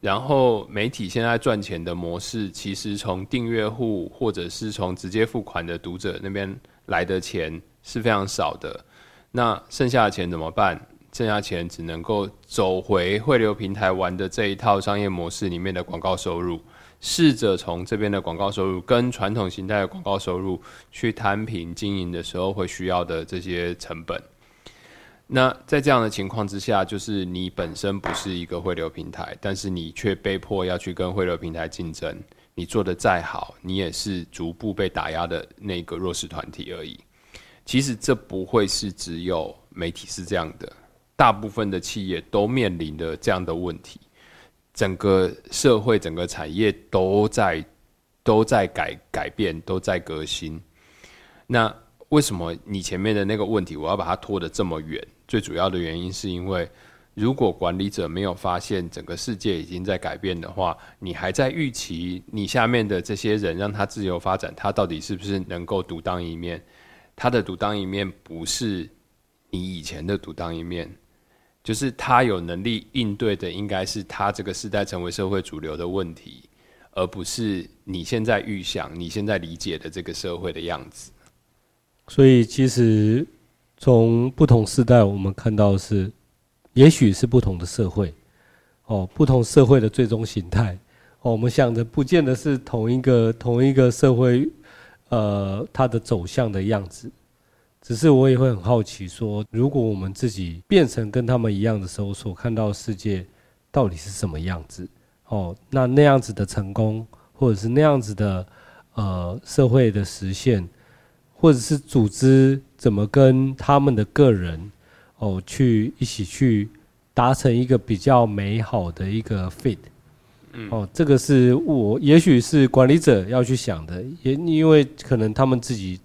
[0.00, 8.84] 然后媒体现在赚钱的模式，其实从订阅户或者是从直接付款的读者那边来的钱是非常少的。
[9.32, 10.80] 那剩下的钱怎么办？
[11.12, 16.60] 剩下钱只能够走回汇流平台玩的这一套商业模式里面的广告收入，
[17.00, 24.20] 试着从这边的广告收入跟传统形态的广告收入去摊平经营的时候会需要的这些成本。
[25.28, 32.16] 那在这样的情况之下，就是你本身不是一个汇流平台，但是你却被迫要去跟汇流平台竞争。
[32.54, 36.98] 你做的再好，你也是逐步被打压的那个弱势团体而已。
[37.64, 40.72] 其实这不会是只有媒体是这样的，
[41.16, 44.00] 大部分的企业都面临的这样的问题。
[44.76, 47.64] 整个社会、整个产业都在
[48.22, 50.60] 都在改改变，都在革新。
[51.46, 51.74] 那
[52.10, 55.04] 为什么你前面的那个问题，我要把它拖得这么远？
[55.26, 56.70] 最主要的原因是因为，
[57.14, 66.62] 如果管理者没有发现整个世界已经在改变的话，你还在预期你下面的这些人让他自由发展，他到底是不是能够独当一面？
[67.16, 68.86] 他的独当一面不是
[69.48, 70.94] 你以前的独当一面，
[71.66, 76.44] 就是他有能力应对的，应该是他这个时代成为社会主流的问题，
[76.92, 81.10] 而不是你现在预想、你现在理解的这个社会的样子。
[82.06, 83.26] 所以其实。
[83.78, 86.10] 从不同时代，我们看到是，
[86.72, 88.10] 也许是不同的社会，
[88.86, 90.78] 哦，不同社会的最终形态，
[91.20, 94.48] 哦，我们想的不见得是同一个同一个社会，
[95.10, 97.12] 呃，它的走向的样子。
[97.86, 103.24] 只是我也会很好奇，说如果我们自己变成跟他们一样的时候，所看到世界
[103.70, 104.88] 到底是什么样子？
[105.28, 108.44] 哦，那那样子的成功，或者是那样子的
[108.94, 110.68] 呃社会的实现。
[111.38, 114.72] 或者是组织怎么跟他们的个人
[115.18, 116.66] 哦去一起去
[117.12, 119.76] 达成一个比较美好的一个 fit，
[120.70, 126.00] 哦，这个是我也许是管理者要去想的，也因为可能他们自己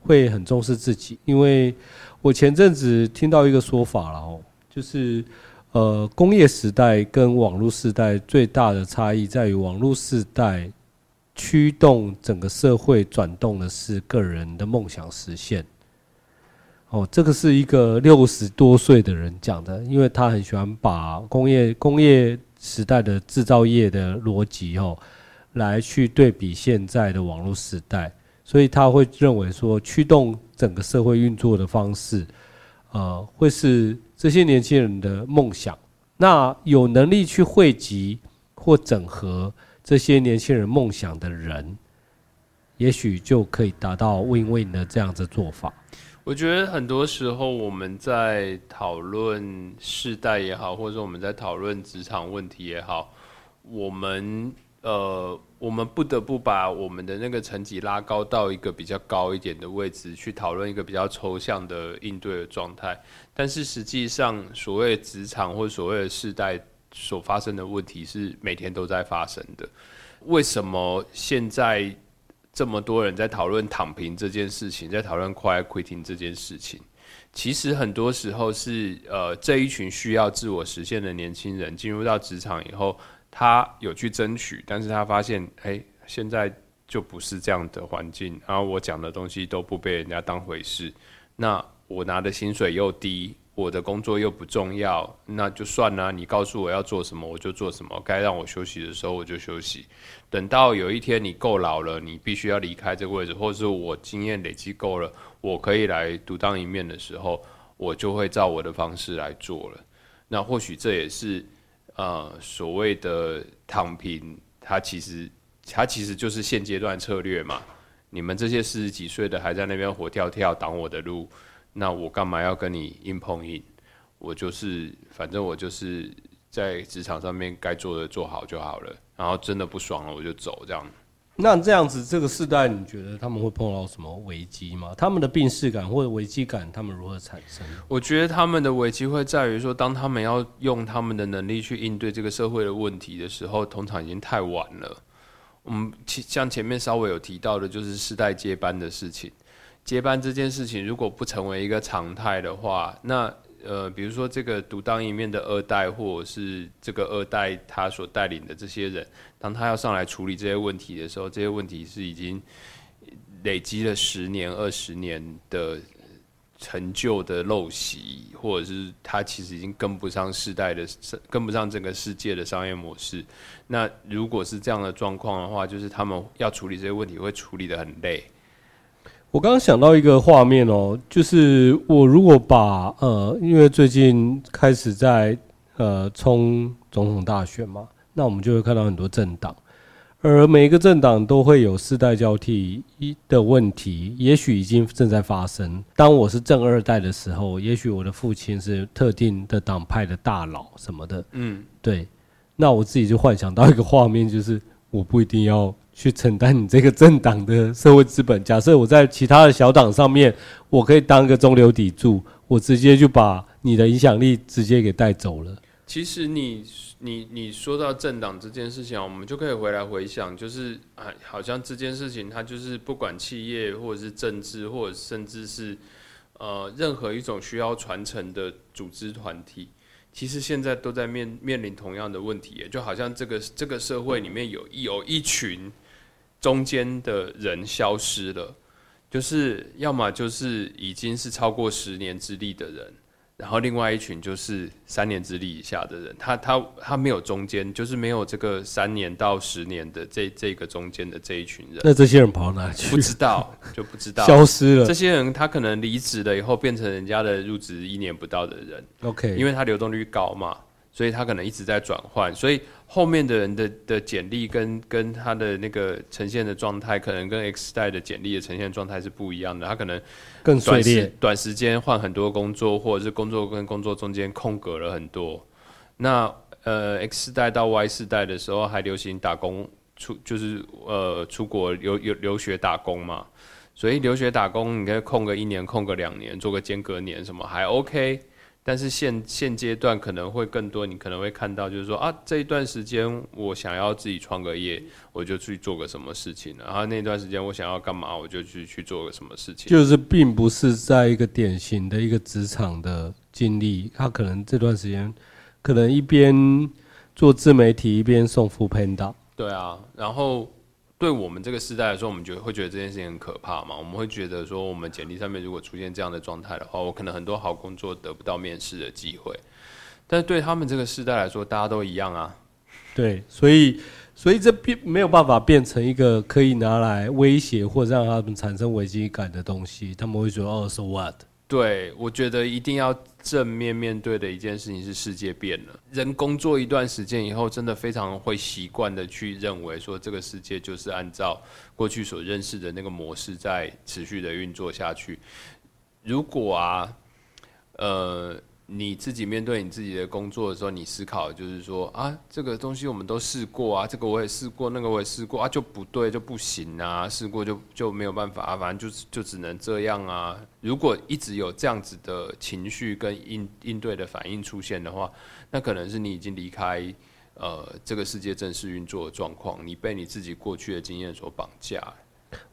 [0.00, 1.74] 会很重视自己，因为
[2.20, 5.24] 我前阵子听到一个说法了哦，就是
[5.72, 10.70] 呃工业时代跟网络时代最大的差异在于网络时代。
[11.36, 15.64] 驱动整个社会转动的是个人的梦想实现。
[16.90, 24.98] 哦，这个是一个六十多岁的人讲的，因为他很喜欢把工业工业时代的制造业的逻辑哦，
[25.54, 28.12] 来去对比现在的网络时代，
[28.50, 32.26] 所以他会认为说，驱动整个社会运作的方式，
[32.90, 35.78] 呃，会是这些年轻人的梦想。
[36.16, 38.18] 那有能力去汇集
[38.56, 39.54] 或整合。
[39.84, 41.78] 这些年轻人梦想的人，
[42.76, 45.72] 也许就可以达到 win-win 的这样子做法。
[46.24, 53.12] 我觉得很多时候我们在讨论世代也好，或者说我们在讨论职场问题也好，
[53.62, 63.00] 我们呃，我们不得不把我们的那个层级拉高到一个比较高一点的位置，去讨论一个比较抽象的应对的状态。
[63.34, 66.60] 但是实际上，所谓职场或所谓的世代。
[66.92, 69.64] 所发生的问题是每天都在发生的。
[70.22, 71.96] 为什么现在
[72.52, 76.80] 这么多人在讨论躺平这件事情，在讨论 quiet quitting 这件事情？
[77.32, 82.98] 其实很多时候是呃，这一群需要自我实现的年轻人进入到职场以后，
[83.30, 86.52] 他有去争取，但是他发现，哎，现在
[86.86, 90.92] 就不是这样的环境，然后我讲的东西都不被人家当回事，
[91.36, 93.36] 那我拿的薪水又低。
[93.56, 96.10] 我的工作又不重要，那就算了。
[96.10, 98.00] 你告诉我要做什么，我就做什么。
[98.02, 99.84] 该让我休息的时候，我就休息。
[100.30, 105.12] 等到有一天你够老了，你必须要离开这个位置，或者是我经验累积够了，
[105.42, 107.44] 我可以来独当一面的时候，
[107.76, 109.84] 我就会照我的方式来做了。
[110.26, 111.44] 那或许这也是
[111.96, 115.30] 呃所谓的躺平，它其实
[115.66, 117.62] 它其实就是现阶段策略嘛。
[118.08, 121.28] 你们这些四十几岁的还在那边活跳跳挡我的路。
[121.72, 123.62] 那我干嘛要跟你硬碰硬？
[124.18, 126.10] 我就是，反正我就是
[126.50, 128.96] 在职场上面该做的做好就好了。
[129.16, 130.64] 然后真的不爽了，我就走。
[130.66, 130.84] 这样。
[131.42, 134.92] 那这样子，这个世代你觉得他们会碰到什么危机吗？
[134.96, 137.66] 他们的病逝感或者危机感，他们如何产生？
[137.88, 145.02] 我觉得他们的危机会在于说，当他们要用他们的能力去应对这个社会的问题的时候，通常已经太晚了。
[145.62, 149.30] 我们像前面稍微有提到的，就是世代接班的事情。
[149.84, 153.32] 接班这件事情如果不成为一个常态的话，那
[153.64, 159.06] 呃，比如说这个独当一面的二代，或者是这个二代他所带领的这些人，
[159.38, 162.40] 当他要上来处理这些问题的时候，这些问题是已经
[163.42, 165.78] 累积了十年、二十年的
[166.58, 170.86] 成就的陋习，或者是他其实已经跟不上时代的、
[171.28, 173.24] 跟不上整个世界的商业模式。
[173.66, 178.22] 那如果是这样的状况的话，就是他们要处理这些问题，会处理的很累。
[179.32, 185.38] 我刚刚想到一个画面哦，就是我如果把呃，因为最近开始在
[185.76, 189.54] 呃冲总统大选嘛，那我们就会看到很多政党，
[190.20, 195.80] 而每一个政党都会有世代交替一的问题，也许已经正在发生。
[195.94, 202.04] 当我是正二代的时候，也许我的父亲是特定的党派的大佬什么的，嗯，对。
[202.56, 204.60] 那我自己就幻想到一个画面，就是
[204.90, 205.72] 我不一定要。
[206.00, 208.42] 去承担你这个政党的社会资本。
[208.42, 210.34] 假设我在其他的小党上面，
[210.70, 215.54] 我可以当个中流砥柱，我直接就把你的影响力直接给带走了。
[215.86, 216.64] 其实你
[217.00, 225.76] 你你说到政党这件事情，我们就可以回来回想，就是啊，好像这件事情它就是不管企业或者是政治，或者甚至是
[226.38, 229.68] 呃任何一种需要传承的组织团体。
[230.12, 235.70] 其实现在都在面面临同样的问题，就好像这个这个社会里面有有一群
[236.40, 238.54] 中间的人消失了，
[239.10, 242.92] 就是要么就是已经是超过十年之力的人。
[243.36, 251.80] 然后另外一群就是三年之力以下的人，他他他没有中间，就是没有这个三年到十年的这这个中间的这一群人。
[251.82, 252.90] 那这些人跑哪去？
[252.90, 254.86] 不知道，就不知道消失了。
[254.86, 258.84] 这些人他可能离职了以后，变成人家的入职一年不到的人。
[259.00, 260.56] OK，因为他流动率高嘛。
[260.92, 262.60] 所以他可能一直在转换，所以
[262.92, 269.64] 后面的人的的简历跟跟他的那个呈现的状态，可能跟 X 代的简历的呈现状态是不一样的。
[269.64, 270.02] 他可能
[270.42, 275.46] 更碎裂，短时间换很多工作，或者是工作跟工作中间空格了很多。
[275.98, 276.34] 那
[276.64, 283.24] 呃，X 代到 Y 世代的时候还流行打工出，就是呃出国留留留学打工嘛。
[283.72, 288.20] 所以留学打工，你可以空个一年，空个两年，做个间隔年什么还 OK。
[288.70, 294.80] 但是现现阶段可能会更多，你可能会看到，就是说啊，这一段时间我想要自己创个业，
[295.12, 299.68] 我就去做个什么事情，然后那段时间我想要干嘛，我就去去做个什么事情。
[299.68, 305.12] 就是并不是在一个典型的一个职场的经历，他可能这段时间
[305.62, 306.70] 可能一边
[307.16, 309.12] 做自媒体，一边送副 Panda。
[309.34, 310.48] 对啊，然后。
[311.00, 313.74] 对我们这个时代来说，我们觉得会觉得这件事情很可怕嘛？
[313.74, 319.34] 我们会觉得说，我们简历上面如果出现这样的状态的话，我可能很多好工作得不到面试的机会。
[320.06, 322.36] 但是对他们这个时代来说，大家都一样啊。
[322.94, 323.80] 对，所以
[324.14, 329.94] 所以这变没有办法变成一个可以拿来威胁或者让他们产生危机感的东西。
[329.94, 331.14] 他们会觉得：“哦，so what？”
[331.48, 332.92] 对，我觉得一定要
[333.22, 335.80] 正面面对的一件事情是世界变了。
[335.90, 341.40] 人工作一段时间以后，真的非常会习惯的去认为说，这个世界就是按照
[341.74, 345.18] 过去所认识的那个模式在持续的运作下去。
[346.02, 346.96] 如果啊，
[347.72, 348.40] 呃。
[348.72, 360.36] 你自己面对你自己的工作的时候，你思考就是说啊，这个东西我们都试过啊，这个我也试过，那个我也试过啊，就不对就不行啊，试过就就没有办法啊，反正就就只能这样啊。
[360.60, 365.10] 如果一直有这样子的情绪跟应应对的反应出现的话，
[365.50, 366.94] 那可能是你已经离开
[367.34, 371.82] 呃这个世界正式运作的状况，你被你自己过去的经验所绑架。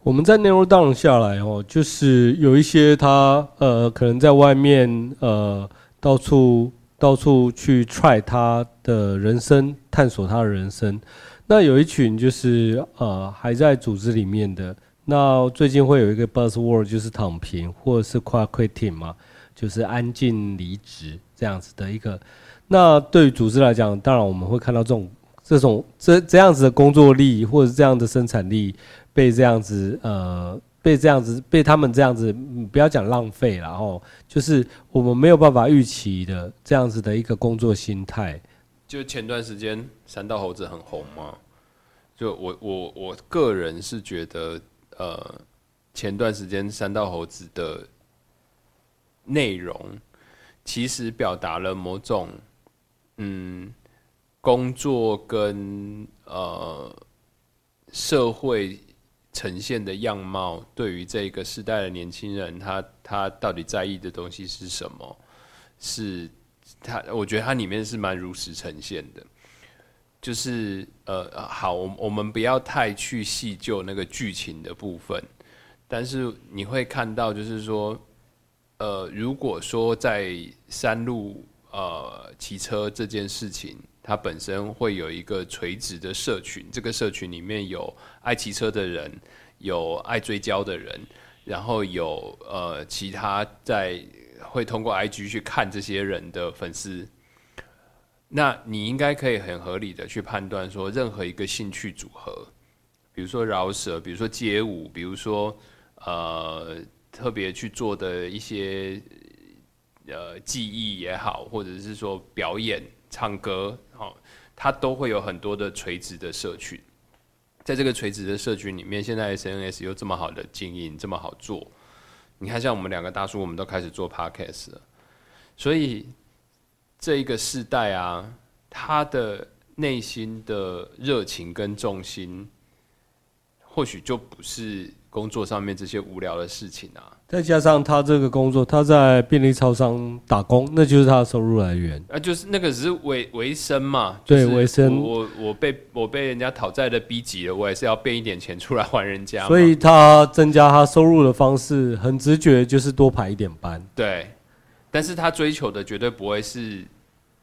[0.02, 5.70] 我们在内容 down 下来哦，就是有一些他呃可能在外面呃。
[6.00, 11.00] 到处到处去 try 他的人生，探索他的人生。
[11.48, 14.76] 那有一群就是呃还在组织里面的。
[15.06, 19.16] 那最近会有一个 buzzword 就是躺平或者是 quitting 嘛，
[19.56, 22.20] 就是安静离职这样子的一个。
[22.68, 25.10] 那对于组织来讲，当然我们会看到这种
[25.42, 28.76] 这种这这样子的工作力或者这样的生产力
[29.14, 30.60] 被这样子呃。
[30.88, 32.32] 被这样子，被他们这样子，
[32.72, 38.42] 不要讲浪费了哦，就是我们没有办法预期的这样子的一个工作心态。
[38.88, 41.38] 就前段时间三道猴子很红嘛，
[42.16, 44.62] 就我我我个人是觉得，
[44.98, 45.42] 呃，
[45.94, 47.86] 前段时间三道猴子的
[49.26, 49.76] 内容
[50.64, 52.30] 其实表达了某种
[53.18, 53.74] 嗯
[54.40, 56.96] 工作跟呃
[57.92, 58.80] 社会。
[59.38, 65.18] 呈现的样貌，对于这个时代的年轻人，他他到底在意的东西是什么？
[65.80, 66.28] 是
[66.82, 69.24] 他，我觉得他里面是蛮如实呈现的。
[70.20, 75.24] 就是呃，好，我我们不要太去细究那个剧情的部分，
[75.88, 77.96] 但是你会看到，就是说，
[78.80, 80.36] 呃，如果说在
[80.68, 83.78] 山路呃骑车这件事情，
[84.08, 89.12] 它本身会有一个垂直的社群，这个社群里面有爱骑车的人，
[89.58, 90.98] 有爱追焦的人，
[91.44, 94.02] 然后有呃其他在
[94.40, 97.06] 会通过 IG 去看这些人的粉丝。
[98.30, 102.48] 那你应该可以很合理的去判断说，任何一个兴趣组合，
[103.14, 105.54] 比如说饶舌，比如说街舞，比如说
[105.96, 106.78] 呃
[107.12, 109.02] 特别去做的一些
[110.08, 114.18] 呃技艺也好，或者是说表演、唱歌，好，
[114.56, 116.80] 它都会有很多的垂直的社群。
[117.64, 121.70] 在这个垂直的社群里面，现在 SNS 又这么好的经营，这么好做，
[122.40, 124.82] 你看像我们两个大叔，我们都开始做 Podcast 了，
[125.56, 126.08] 所以。
[127.00, 128.34] 这一个世代啊，
[128.72, 132.50] 他的内心的热情跟重心，
[133.60, 137.17] 或许就不是工作上面这些无聊的事情啊。
[137.28, 142.02] 再加上他这个工作，他在便利超商打工，那就是他的收入来源。
[142.08, 144.18] 啊，就是那个只是维维生嘛。
[144.26, 145.02] 对，维生。
[145.02, 149.46] 我我被我被人家讨债的逼急了，我也是要变一点钱出来还人家。
[149.48, 153.86] 所以他增加他收入的方式，很直觉就是多排一点班。
[153.94, 154.32] 对。
[154.90, 156.86] 但是他追求的绝对不会是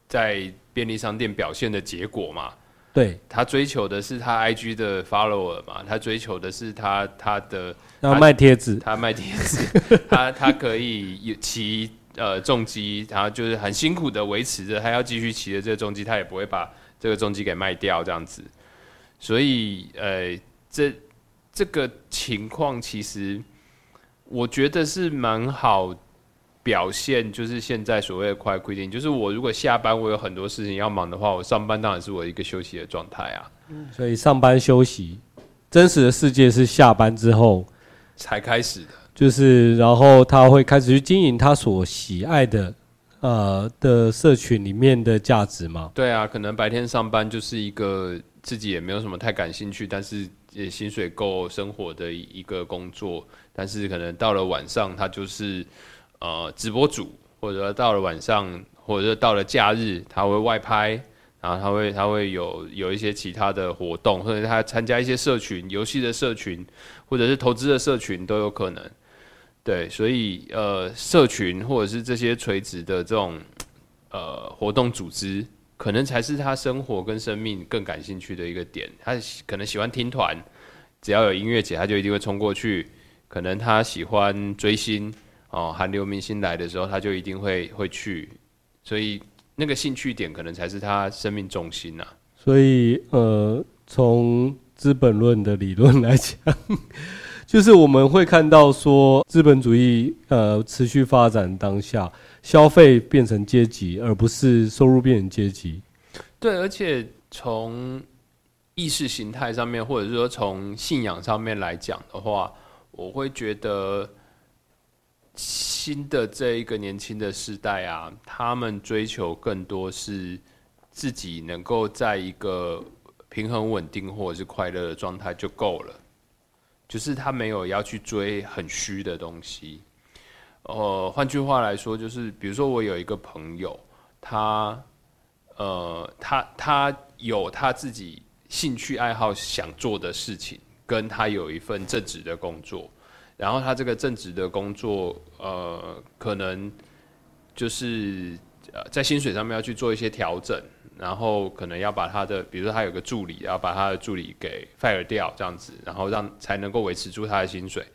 [0.09, 2.49] 在便利商店表现的结果嘛？
[2.95, 5.83] 对，他追求的是他 IG 的 follower 嘛？
[5.85, 9.67] 他追求的是他他的要卖贴纸，他卖贴纸，
[10.09, 18.41] 他他可以骑呃重机，然后就是很辛苦的维持着，他要继续骑着这个重机，他也不会把这个重机给卖掉这样子。
[19.19, 20.39] 所以呃，
[20.69, 20.93] 这
[21.51, 23.43] 这个情况其实
[24.23, 25.93] 我觉得是蛮好。
[26.65, 33.45] 表现就是现在所谓的快规定，就是我如果下班我有很多事情要忙的话，我上班当然是我一个休息的状态啊。
[33.91, 35.19] 所以上班休息，
[35.69, 37.63] 真实的世界是下班之后
[38.15, 38.87] 才开始的。
[39.13, 42.73] 就是然后他会开始去经营他所喜爱的
[43.19, 45.91] 呃的社群里面的价值吗？
[45.93, 55.63] 对啊，可能白天上班就是一个自己也没有什么太感兴趣，但是也薪水够生活的一个工作，但是可能到了晚上他就是。
[56.25, 60.99] 呃，直播主或者到了晚上，或者到了假日，他会外拍，
[61.39, 66.65] 然后他会他会有有一些其他的活动，或者他参加一些社群游戏的社群，
[67.05, 68.83] 或者是投资的社群都有可能。
[69.63, 73.39] 对，所以呃，社群或者是这些垂直的这种
[74.09, 75.45] 呃活动组织，
[75.77, 78.89] 可能才是他生活跟生命更感兴趣的一个点。
[78.99, 79.15] 他
[79.45, 80.35] 可能喜欢听团，
[81.03, 82.87] 只要有音乐节，他就一定会冲过去。
[83.27, 85.13] 可能他喜欢追星。
[85.55, 88.29] 哦，韩流明星来的时候，他就一定会会去，
[88.83, 89.21] 所以
[89.55, 92.05] 那个兴趣点可能才是他生命重心呐。
[92.35, 96.37] 所以，呃，从资本论的理论来讲，
[97.47, 102.11] 就是我们会看到说，资本主义呃持续发展当下，
[102.43, 105.81] 消费变成阶级，而不是收入变成阶级。
[106.37, 108.01] 对，而且从
[108.73, 112.51] 意识形态上面，或者是说从信仰上面来讲的话，
[112.91, 114.09] 我会觉得。
[115.35, 120.39] 新的这一个年轻的时代啊，他们追求更多是
[120.91, 122.83] 自己能够在一个
[123.29, 125.93] 平衡稳定或者是快乐的状态就够了，
[126.87, 129.81] 就是他没有要去追很虚的东西。
[130.63, 133.79] 呃，换句话来说，就是比如说我有一个朋友，
[134.19, 134.81] 他
[135.57, 142.89] 呃，他他有他自己兴趣爱好想做的事情，跟他有一份正职的工作。
[143.37, 146.71] 然后他这个正职的工作，呃，可能
[147.53, 148.37] 就是
[148.71, 150.57] 呃在薪水上面要去做一些调整，
[150.97, 157.85] 然后可能要把他的，比如说他有个助理，要把他的助理给 fire 掉这样子，然后让才能够维持住他的薪水。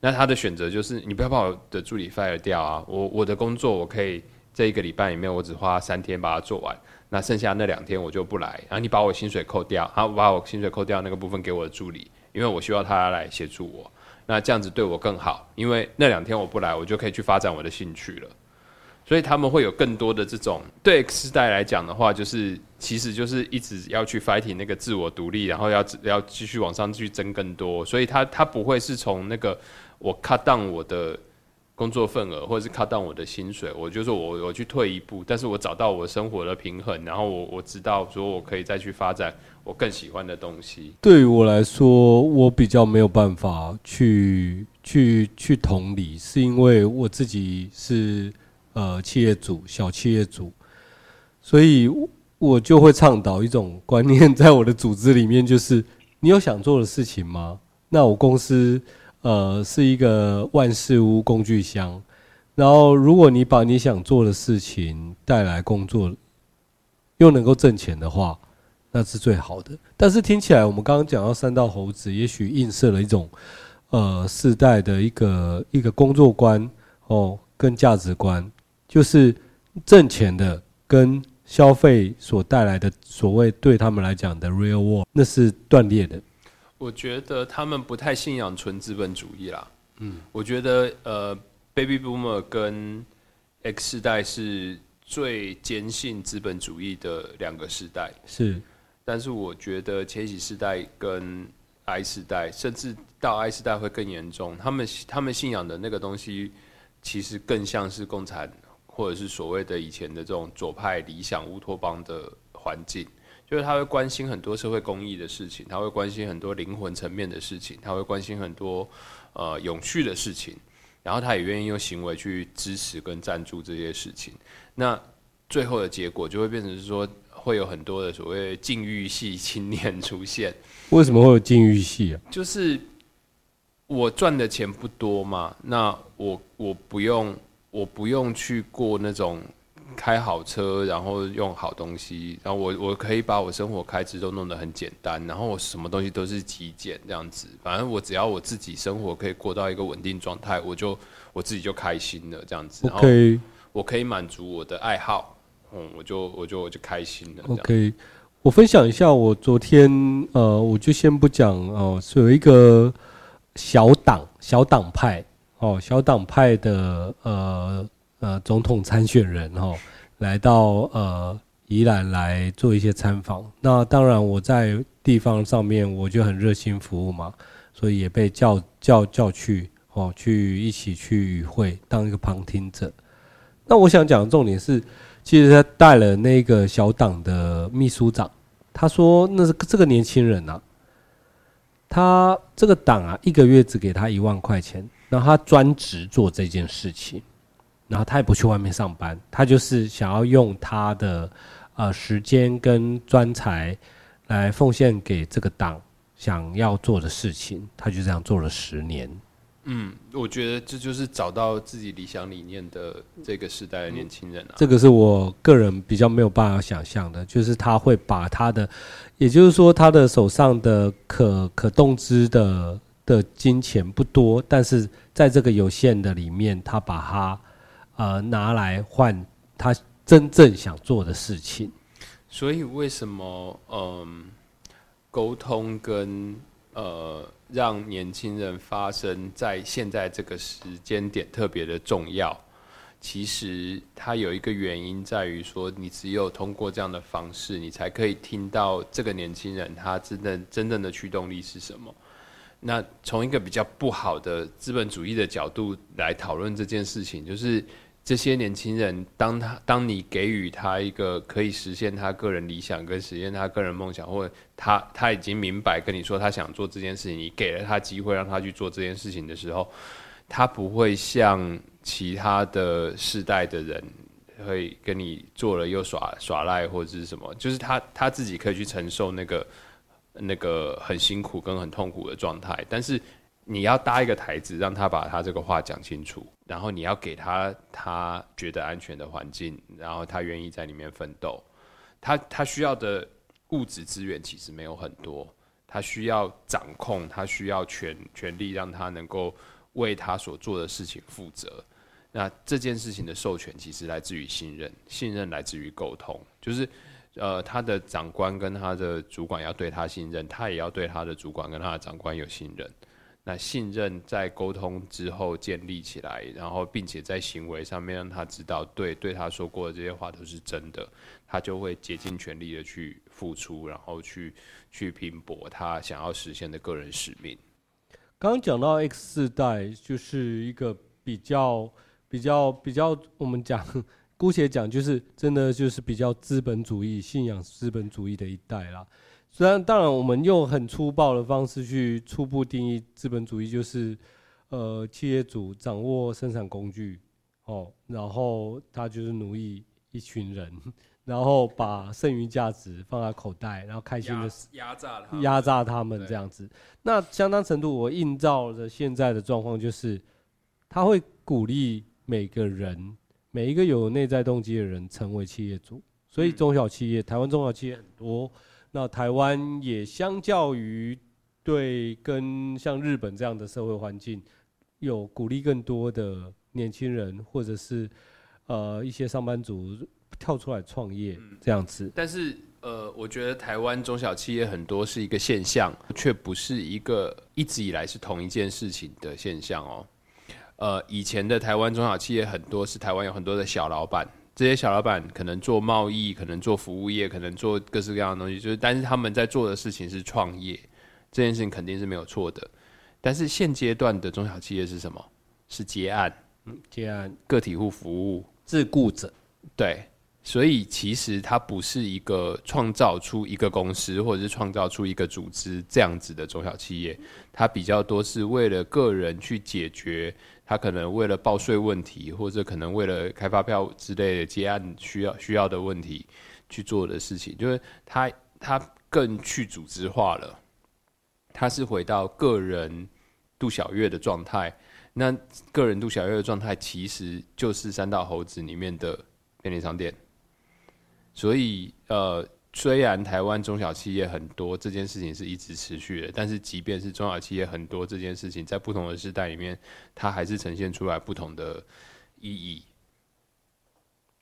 [0.00, 4.22] 那他的选择就是，你不要把我的助理 fire 掉啊，我我的工作我可以
[4.52, 6.76] 这一个礼拜里面我只花三天把它做完，
[7.10, 13.92] 那剩下那两天我就不来，然后你把我薪水扣掉，好把我薪水扣掉那个部分给我的助理，因为我需要他来协助我。
[14.30, 18.28] 那这样子对我更好，因为那两天我不来，我就可以去发展我的兴趣了。
[19.04, 27.84] 所以他们会有更多的这种对 X 世代来讲的话，就是其实就是一直要去 fighting 那个自我独立，然后要要继续往上去争更多。
[27.84, 29.58] 所以他他不会是从那个
[29.98, 31.18] 我 cut down 我的。
[31.80, 40.92] 工作份额，或者是 cut down 我的薪水，我就说我我去退一步，但是我找到我生活的平衡，然后我我知道说我可以再去发展我更喜欢的东西。
[41.00, 48.30] 对于我来说，我比较没有办法去去去同理，是因为我自己是
[48.74, 50.52] 呃企业主，小企业主，
[51.40, 51.88] 所以
[52.36, 55.82] 我就会倡导一种观念， 在我的组织里面，就是
[56.20, 57.58] 你有想做的事情吗？
[57.88, 58.78] 那我公司。
[59.22, 62.02] 呃，是一个万事屋工具箱。
[62.54, 66.14] 然后如果你把你想做的事情带来工作，
[67.18, 68.38] 又能够挣钱的话，
[68.90, 69.76] 那是最好的。
[69.96, 73.28] 但是听起来，我们刚刚讲到三道猴子，也许映射了一种
[73.90, 76.68] 呃世代的一个一个工作观
[77.06, 78.50] 哦，跟价值观，
[78.88, 79.34] 就是
[79.86, 86.20] 挣钱的跟消费所带来的所谓对他们来讲的 real world，那是断裂的。
[86.80, 89.70] 我觉得他们不太信仰纯资本主义啦。
[89.98, 91.38] 嗯，我觉得呃
[91.74, 93.04] ，Baby Boomer 跟
[93.62, 98.10] X 世代是最坚信资本主义的两个世代。
[98.24, 98.58] 是，
[99.04, 101.46] 但是我觉得千禧世代跟
[101.84, 104.56] I 世代，甚至到 I 世代会更严重。
[104.56, 106.50] 他们他们信仰的那个东西，
[107.02, 108.50] 其实更像是共产，
[108.86, 113.06] 或者是所谓的以前的这种左派理想乌托邦的环境。
[113.50, 118.88] 就是他会关心很多社会公益的事情，他会关心很多灵魂层面的事情，他会关心很多
[119.32, 120.56] 呃永续的事情，
[121.02, 124.32] 然后他也愿意用行为去支持跟赞助这些事情。
[124.76, 124.96] 那
[125.48, 130.54] 最后的结果就会变成是说，会有很多的所谓禁欲系青年出现。
[130.90, 132.20] 为什么会有禁欲系啊？
[132.30, 132.80] 就是
[133.88, 137.36] 我赚的钱不多嘛，那我我不用
[137.72, 139.42] 我不用去过那种。
[140.00, 150.98] 开好车，然后用好东西，然后我我可以把我生活开支都弄得很简单，然后我什么东西都是极简这样子，反正我只要我自己生活可以过到一个稳定状态，我就
[151.34, 152.88] 我自己就开心了这样子。
[152.88, 153.38] OK，
[153.72, 155.36] 我可以满足我的爱好，
[155.74, 157.44] 嗯，我就我就我就开心了。
[157.48, 157.92] OK，
[158.40, 162.90] 我分享一下，我昨天呃，我就先不讲哦，是有一个
[163.54, 165.22] 小党小党派
[165.58, 167.86] 哦，小党派的呃。
[168.20, 169.74] 呃，总统参选人哈，
[170.18, 173.50] 来到呃宜兰来做一些参访。
[173.60, 177.32] 那当然，我在地方上面我就很热心服务嘛，
[177.72, 182.92] 所以也被叫叫叫去哦，去一起去与会当一个旁听者。
[183.64, 184.82] 那我想讲的重点是，
[185.24, 188.30] 其实他带了那个小党的秘书长，
[188.72, 190.60] 他说那是这个年轻人啊，
[191.88, 197.22] 他这个党啊，一个月只给他一万块钱，然后他专职做这件事情。
[197.90, 201.28] 然后他也不去外面上班，他就是想要用他的
[201.74, 203.76] 呃时间跟专才
[204.28, 205.82] 来奉献给这个党
[206.14, 209.10] 想要做的事情，他就这样做了十年。
[209.64, 214.54] 嗯，我觉得这就是找到自己理想理念的这个时代的年轻人啊。
[214.56, 218.68] 这个是我个人比较没有办法想象的，就是他会把他的，
[219.18, 227.40] 也就是说他的手上的可可动资的的金钱不多，但是在这个有限的里面，他把它。
[228.00, 229.26] 呃，拿来换
[229.58, 229.76] 他
[230.06, 231.70] 真正想做的事情。
[232.30, 234.24] 所以为什么嗯，
[235.10, 236.34] 沟通跟
[236.72, 242.34] 呃让年轻人发生在现在这个时间点特别的重要？
[243.02, 251.94] 其实它有一个原因在于说，你只有通过这样的方式，你才可以听到这个年轻人他真的真正的驱动力是什么。
[252.60, 257.62] 那从一个比较不好的资本主义的角度来讨论这件事情，就是。
[258.02, 269.70] 这些年轻人，当他当你给予他一个可以实现他个人理想跟实现他个人梦想，或者他他已经明白跟你说他想做这件事情，你给了他机会让他去做这件事情的时候，
[270.28, 273.84] 他不会像其他的世代的人
[274.46, 279.46] 会跟你做了又耍耍赖或者是什么，就是他他自己可以去承受那个
[280.14, 283.00] 那个很辛苦跟很痛苦的状态，但是。
[283.44, 291.42] 你要搭一个台子，让他把他这个话讲清楚，然后你要给他他觉得安全的环境，然后他愿意在里面奋斗。
[292.00, 293.06] 他他需要的
[293.48, 295.26] 物质资源其实没有很多，
[295.66, 299.34] 他需要掌控，他需要权权力，让他能够
[299.72, 301.64] 为他所做的事情负责。
[302.12, 306.68] 那这件事情的授权其实来自于信任，信任来自于沟通，就是
[307.14, 312.70] 呃他的长官跟他的主管要对他信任，他也要对他的主管跟他的长官有信任。
[313.22, 320.88] 那信任在沟通之后建立起来，然后并且在行为上面让他知道，对对他说过的这些话都是真的，
[321.26, 324.34] 他就会竭尽全力的去付出，然后去
[324.70, 327.36] 去拼搏他想要实现的个人使命。
[328.18, 331.70] 刚讲到 X 世代，就是一个比较
[332.08, 333.66] 比较比较，我们讲
[334.16, 338.86] 姑且讲，就是真的就是比较资本主义、信仰资本主义的一代啦。
[339.40, 343.96] 虽然当然，我们用很粗暴的方式去初步定义资本主义，就是
[344.50, 347.00] 呃，企业主掌握生产工具，
[347.46, 350.52] 哦，然后他就是奴役一群人，
[351.06, 356.46] 然后把剩余价值放在口袋，然后开心的压榨他，压榨他们这样子。
[356.82, 359.98] 那相当程度，我映照着现在的状况，就是
[360.68, 362.94] 他会鼓励每个人
[363.30, 365.82] 每一个有内在动机的人成为企业主。
[366.10, 368.30] 所以中小企业，台湾中小企业很多。
[368.70, 370.98] 那台湾也相较于
[371.42, 374.22] 对跟像日本这样的社会环境，
[374.78, 377.90] 有鼓励更多的年轻人或者是
[378.46, 379.76] 呃一些上班族
[380.18, 381.90] 跳出来创业这样子。
[381.94, 389.86] 但是呃，我觉得台湾中小企业很多是一个现象，却不是一个一直以来是同一件事情的现象哦。
[390.56, 394.06] 呃，以前的台湾中小企业很多是台湾有很多的小老板。
[394.40, 400.58] 这些小老板可能做贸易，可能做服务业，可能做各式各样的东西，就是但是他们在做的事情是创业，
[401.12, 402.50] 这件事情肯定是没有错的。
[403.02, 405.04] 但是现阶段的中小企业是什么？
[405.50, 406.10] 是接案，
[406.46, 409.12] 嗯，接案，个体户服务，自雇者，
[409.54, 409.84] 对。
[410.22, 416.98] 所以其实它不是一个创造出一个公司，或者是创造出一个组织这样子的中小企业，
[417.32, 420.14] 它比较多是为了个人去解决
[420.50, 426.04] 他可能为了报税问题，或者可能为了开发票之类的接案需要需要的问题
[426.48, 430.36] 去做的事情，就是他他更去组织化了，
[431.32, 432.88] 他是回到个人
[433.38, 434.52] 杜小月的状态，
[434.92, 435.16] 那
[435.52, 438.98] 个人杜小月的状态其实就是三道猴子里面的
[439.40, 439.94] 便利商店。
[441.14, 449.56] 所以，呃，虽然台湾中小企业很多，这件事情是一直持续的，但是即便是中小企业很多，这件事情在不同的时代里面，
[449.94, 451.64] 它还是呈现出来不同的
[452.18, 452.64] 意义。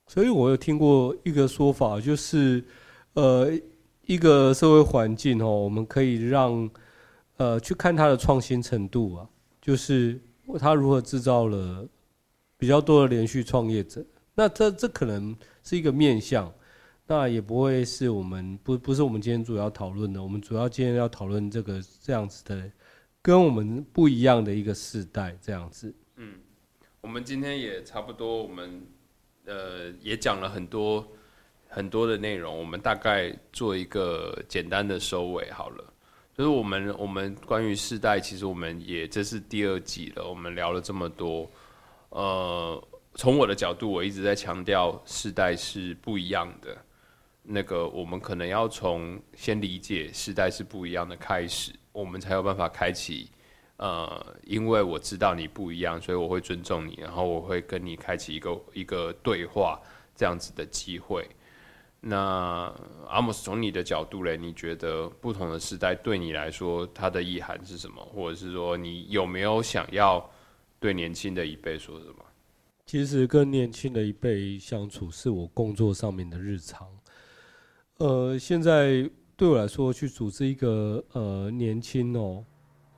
[0.06, 2.62] 所以我有听过一个说法，就是，
[3.14, 3.50] 呃，
[4.04, 6.70] 一个社会环境哦，我们可以让，
[7.38, 9.26] 呃，去看它的创新程度啊，
[9.60, 10.20] 就是
[10.58, 11.88] 它如何制造了
[12.58, 14.04] 比较多的连续创业者。
[14.34, 16.52] 那这这可能是一个面向。
[17.10, 22.70] 那也不会是我们不不是我们今天主要讨论的，我们主要今天要讨论这个这样子的，
[23.22, 25.94] 跟我们不一样的一个世代这样子。
[26.16, 26.34] 嗯，
[27.00, 28.86] 我们今天也差不多，我们
[29.46, 31.08] 呃也讲了很多
[31.66, 35.94] 很多的内容，我们大概做一个简单的收尾好了。
[36.36, 41.50] 就是我们我们关于世代，其实我们也这是第二集了，我们聊了这么多，
[42.10, 46.76] 呃，从我的角度，我一直在强调世代是不一样的。
[47.50, 53.30] 那个，我们可能要从先理解时代是不一样的开始，我们才有办法开启。
[53.78, 59.80] 呃，因为我知道你不一样，所以我会尊重你，然后我会跟你开启一个一个对话
[60.14, 61.26] 这样子的机会。
[62.00, 62.70] 那
[63.08, 68.04] 阿姆斯从你的角度嘞，你觉得不同的时代对你来说，它的意涵是什么？
[68.04, 70.28] 或者是说，你有没有想要
[70.78, 72.24] 对年轻的一辈说什么？
[72.84, 76.97] 其实跟年轻的一辈相处，是我工作上面的日常。
[77.98, 82.44] 呃，现在对我来说，去组织一个呃年轻哦，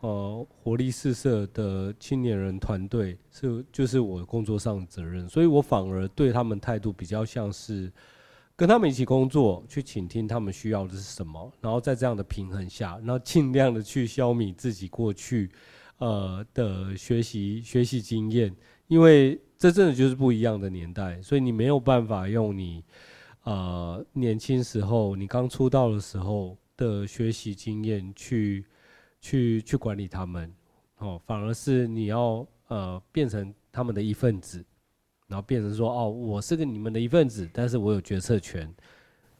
[0.00, 7.90] 呃活力四射的青年人团队，是就是我工作上的责任，所以我反而对他们态度比较像是
[8.54, 15.50] 跟他们一起工作，去倾听他们需要的是什么，然后在这样的平衡下，然后尽量的去消弭自己过去
[15.96, 18.54] 呃的学习学习经验，
[18.86, 22.84] 因为这真的就是不一样的年代，所以你没有办法用你。
[23.44, 28.66] 呃，年轻时候你刚出道的时候的学习经验，去
[29.18, 30.52] 去去管理他们，
[30.98, 34.62] 哦，反而是你要呃变成他们的一份子，
[35.26, 38.70] 然后变成说哦，我是个你们的一份子，但是我有决策权，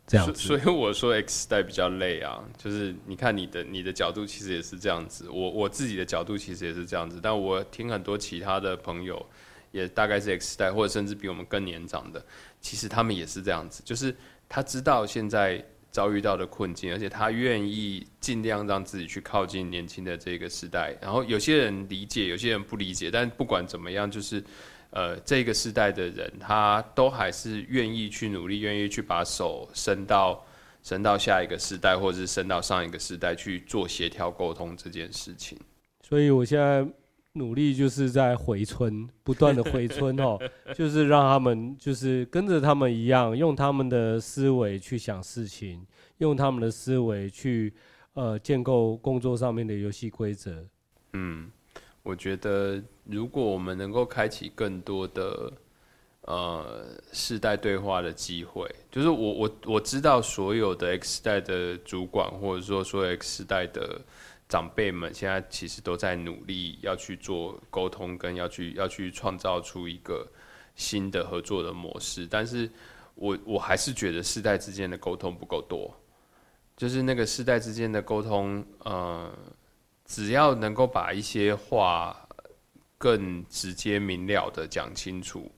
[0.07, 0.41] 这样子。
[0.41, 9.25] 所以我说 X 代比较累啊，就是你看你的你的角度其实也是这样子，我我自己的角度其实也是这样子，但我听很多其他的朋友。
[9.73, 12.21] 也大概是 X 代，或者甚至比我们更年长的，
[12.61, 14.15] 其实他们也是这样子，就是
[14.49, 20.97] 他知道现在遭遇到的困境，而且他愿意尽量让自己去靠近年轻的这个时代。
[21.01, 24.45] 然后有些人理解，有些人不理解，但不管怎么样，就是
[24.91, 30.45] 呃，这个时代的人，他都还是愿意去努力，愿意去把手伸到
[30.83, 35.59] 伸到下一个时代，或者是伸到上一个时代去做协调沟通这件事情。
[36.07, 36.87] 所以我现在。
[37.35, 40.37] 努力就是在回村，不断的 回村哦，
[40.75, 45.87] 就是让他们就是跟着他们一样，用他们的思维去想事情，
[46.19, 47.73] 用他们的思维去
[48.15, 50.67] 呃建构工作上面的游戏规则。
[51.13, 51.49] 嗯，
[52.03, 55.53] 我觉得如果我们能够开启更多的
[56.23, 64.01] 呃世代对话的机会，就是我我我知道所有的 X 代的主管，或者说所有 X 代的。
[64.51, 70.27] 长辈们现在其实都在努力要去做沟通，跟要去要去创造出一个
[70.75, 72.27] 新的合作的模式。
[72.27, 72.69] 但是
[73.15, 75.95] 我我还是觉得世代之间的沟通不够多，
[76.77, 79.33] 就是那个世代之间的沟通，呃，
[80.05, 82.29] 只要能够把一些话
[82.99, 85.49] 更直接明了的讲清楚，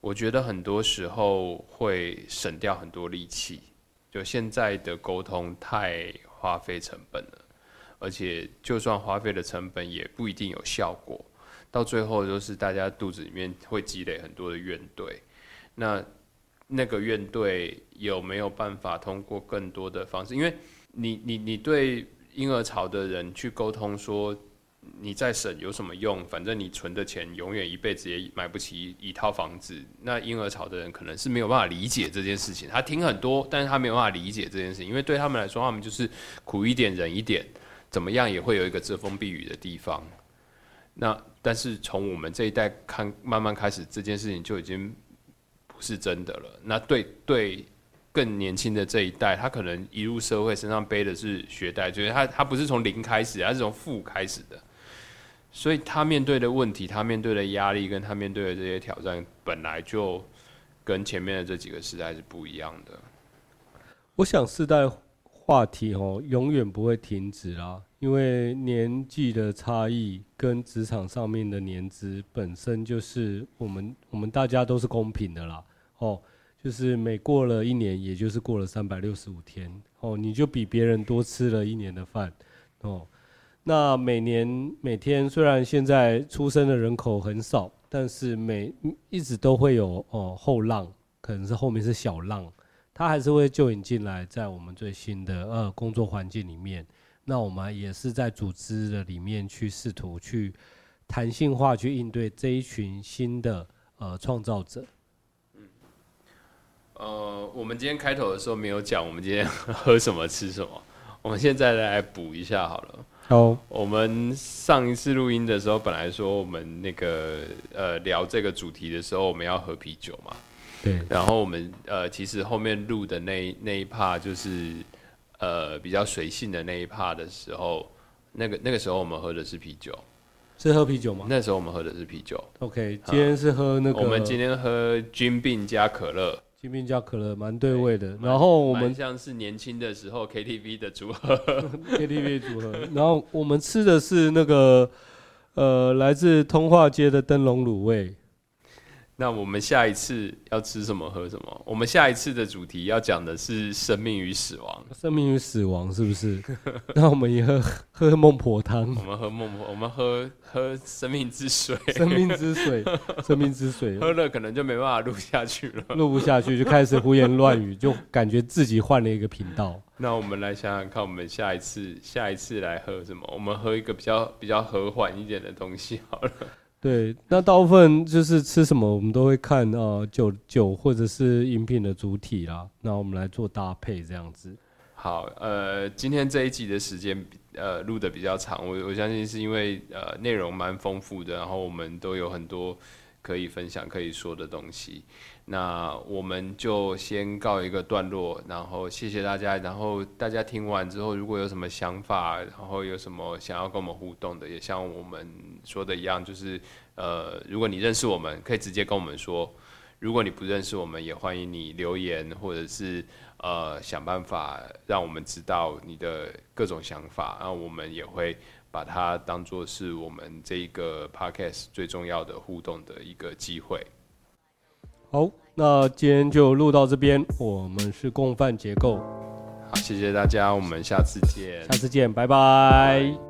[0.00, 3.64] 我觉得很多时候会省掉很多力气。
[4.10, 7.39] 就现在的沟通太花费成本了，
[8.00, 11.24] 而且就算花费的成本也不一定有效果，
[11.70, 15.14] 到最后就是大家肚子里面会积累很多的怨怼。
[15.76, 16.04] 那
[16.66, 20.34] 那个怨怼有没有办法通过更多的方式？
[20.34, 20.52] 因为
[20.90, 24.36] 你你你对婴儿潮的人去沟通说。
[24.98, 26.24] 你再省有什么用？
[26.24, 29.78] 反正你存的钱永远一辈子也买不起一套房子。
[30.00, 36.08] 那婴儿潮的人可能是没有办法理解这件事情，他听很多，但是他没有办法理解这件事情，因为对他们来说，他们就是
[36.44, 37.46] 苦一点忍一点，
[37.90, 40.02] 怎么样也会有一个遮风避雨的地方。
[40.94, 44.94] 那但是从我们这一代看，慢慢开始这件事情就已经
[45.66, 46.60] 不是真的了。
[46.62, 47.64] 那对对
[48.12, 54.60] 更年轻的这一代，他可能一入社会身上背的是学贷，就是他他不是从零开始，他是从负开始的。
[55.52, 60.24] 所以他面对的问题，他面对的压力，跟他面对的这些挑战，本来就
[60.84, 62.92] 跟前面的这几个时代是不一样的。
[64.14, 64.88] 我想世代
[65.50, 75.60] 话题哦，永远不会停止啦，因为年纪的差异跟职场上面的年资本身就是我们我们大家都是公平的啦。
[75.98, 76.22] 哦，
[76.62, 82.32] 就是每过了一年，也就是过了三百六十五天，哦，你就比别人多吃了一年的饭，
[82.82, 83.04] 哦。
[83.64, 88.72] 那每年每天虽然现在出生的人口很少，但是每
[89.08, 90.86] 一直都会有哦后浪，
[91.20, 92.48] 可能是后面是小浪，
[93.00, 96.86] 它还是会就引进来，在我们最新的呃工作环境里面。
[97.24, 100.52] 那我们也是在组织的里面去试图去
[101.08, 104.84] 弹性化去应对这一群新的呃创造者。
[105.54, 105.62] 嗯，
[106.92, 110.82] 呃，我们今天开头的时候没有讲，我们今天喝什么吃什么，
[111.22, 113.06] 我们现在来补一下好了。
[113.28, 120.36] 好，我们上一次录音的时候，本来说我们那个呃聊这个主题的时候，我们要喝啤酒嘛。
[120.82, 121.00] 对。
[121.08, 124.74] 然后我们呃其实后面录的那那一 part 就是
[125.38, 127.90] 呃比较随性的那一 part 的时候，
[128.32, 129.92] 那个那个时候我们喝的是啤酒。
[130.58, 131.24] 是喝啤酒吗？
[131.28, 132.38] 那时候我们喝的是啤酒。
[132.58, 133.98] OK，今天是喝那个。
[133.98, 136.38] 我们今天喝菌病加可乐。
[136.60, 141.34] 金兵加可乐蛮对味的，然后我们像是年轻的时候 KTV 的组合，
[141.96, 144.90] KTV 组合，然后我们吃的是那个
[145.54, 148.14] 呃来自通化街的灯笼卤味。
[149.20, 151.62] 那我们下一次要吃什么喝什么？
[151.66, 154.84] 我们下一次的主题要讲的是生命与死亡。
[154.98, 156.42] 生命与死亡是不是？
[156.96, 157.60] 那我们也喝
[157.90, 158.80] 喝孟婆汤。
[158.80, 161.76] 我们喝孟婆，我们喝喝生命之水。
[161.88, 162.82] 生命之水，
[163.22, 163.98] 生命之水。
[163.98, 165.84] 喝了可能就没办法录下去了。
[165.96, 169.78] 录不下去就开始胡言乱语，就感觉自己换了一个频道。
[169.98, 173.30] 那我们来想想看，我们下一次下一次来喝什么？
[173.34, 176.32] 我们喝一个比较比较和缓一点的东西好了。
[176.80, 184.56] 对，那大部分就是吃什么，我们都会看啊酒酒或者是饮品的主体啦，那我们来做搭配这样子。
[184.94, 187.22] 好，呃，今天这一集的时间
[187.54, 192.78] 呃录的比较长，我我相信是因为呃内容蛮丰富的，然后我们都有很多
[193.20, 195.04] 可以分享可以说的东西。
[195.52, 199.56] 那我们就先告一个段落，然后谢谢大家。
[199.56, 205.28] 然后大家听完之后，如果有什么想法，然后有什么想要跟我们互动的，也像我们
[205.64, 206.60] 说的一样，就是
[206.94, 209.44] 呃，如果你认识我们，可以直接跟我们说；
[209.98, 213.04] 如果你不认识我们，也欢迎你留言，或者是
[213.38, 218.38] 呃想办法让我们知道你的各种想法，然后我们也会
[218.70, 223.84] 把它当做是我们这一个 podcast 最重要的互动的一个机会。
[225.10, 225.28] 好，
[225.62, 227.22] 那今天就录到这边。
[227.38, 228.96] 我们是共犯结构。
[229.68, 231.62] 好，谢谢大家，我们下次见。
[231.70, 233.29] 下次见，拜拜。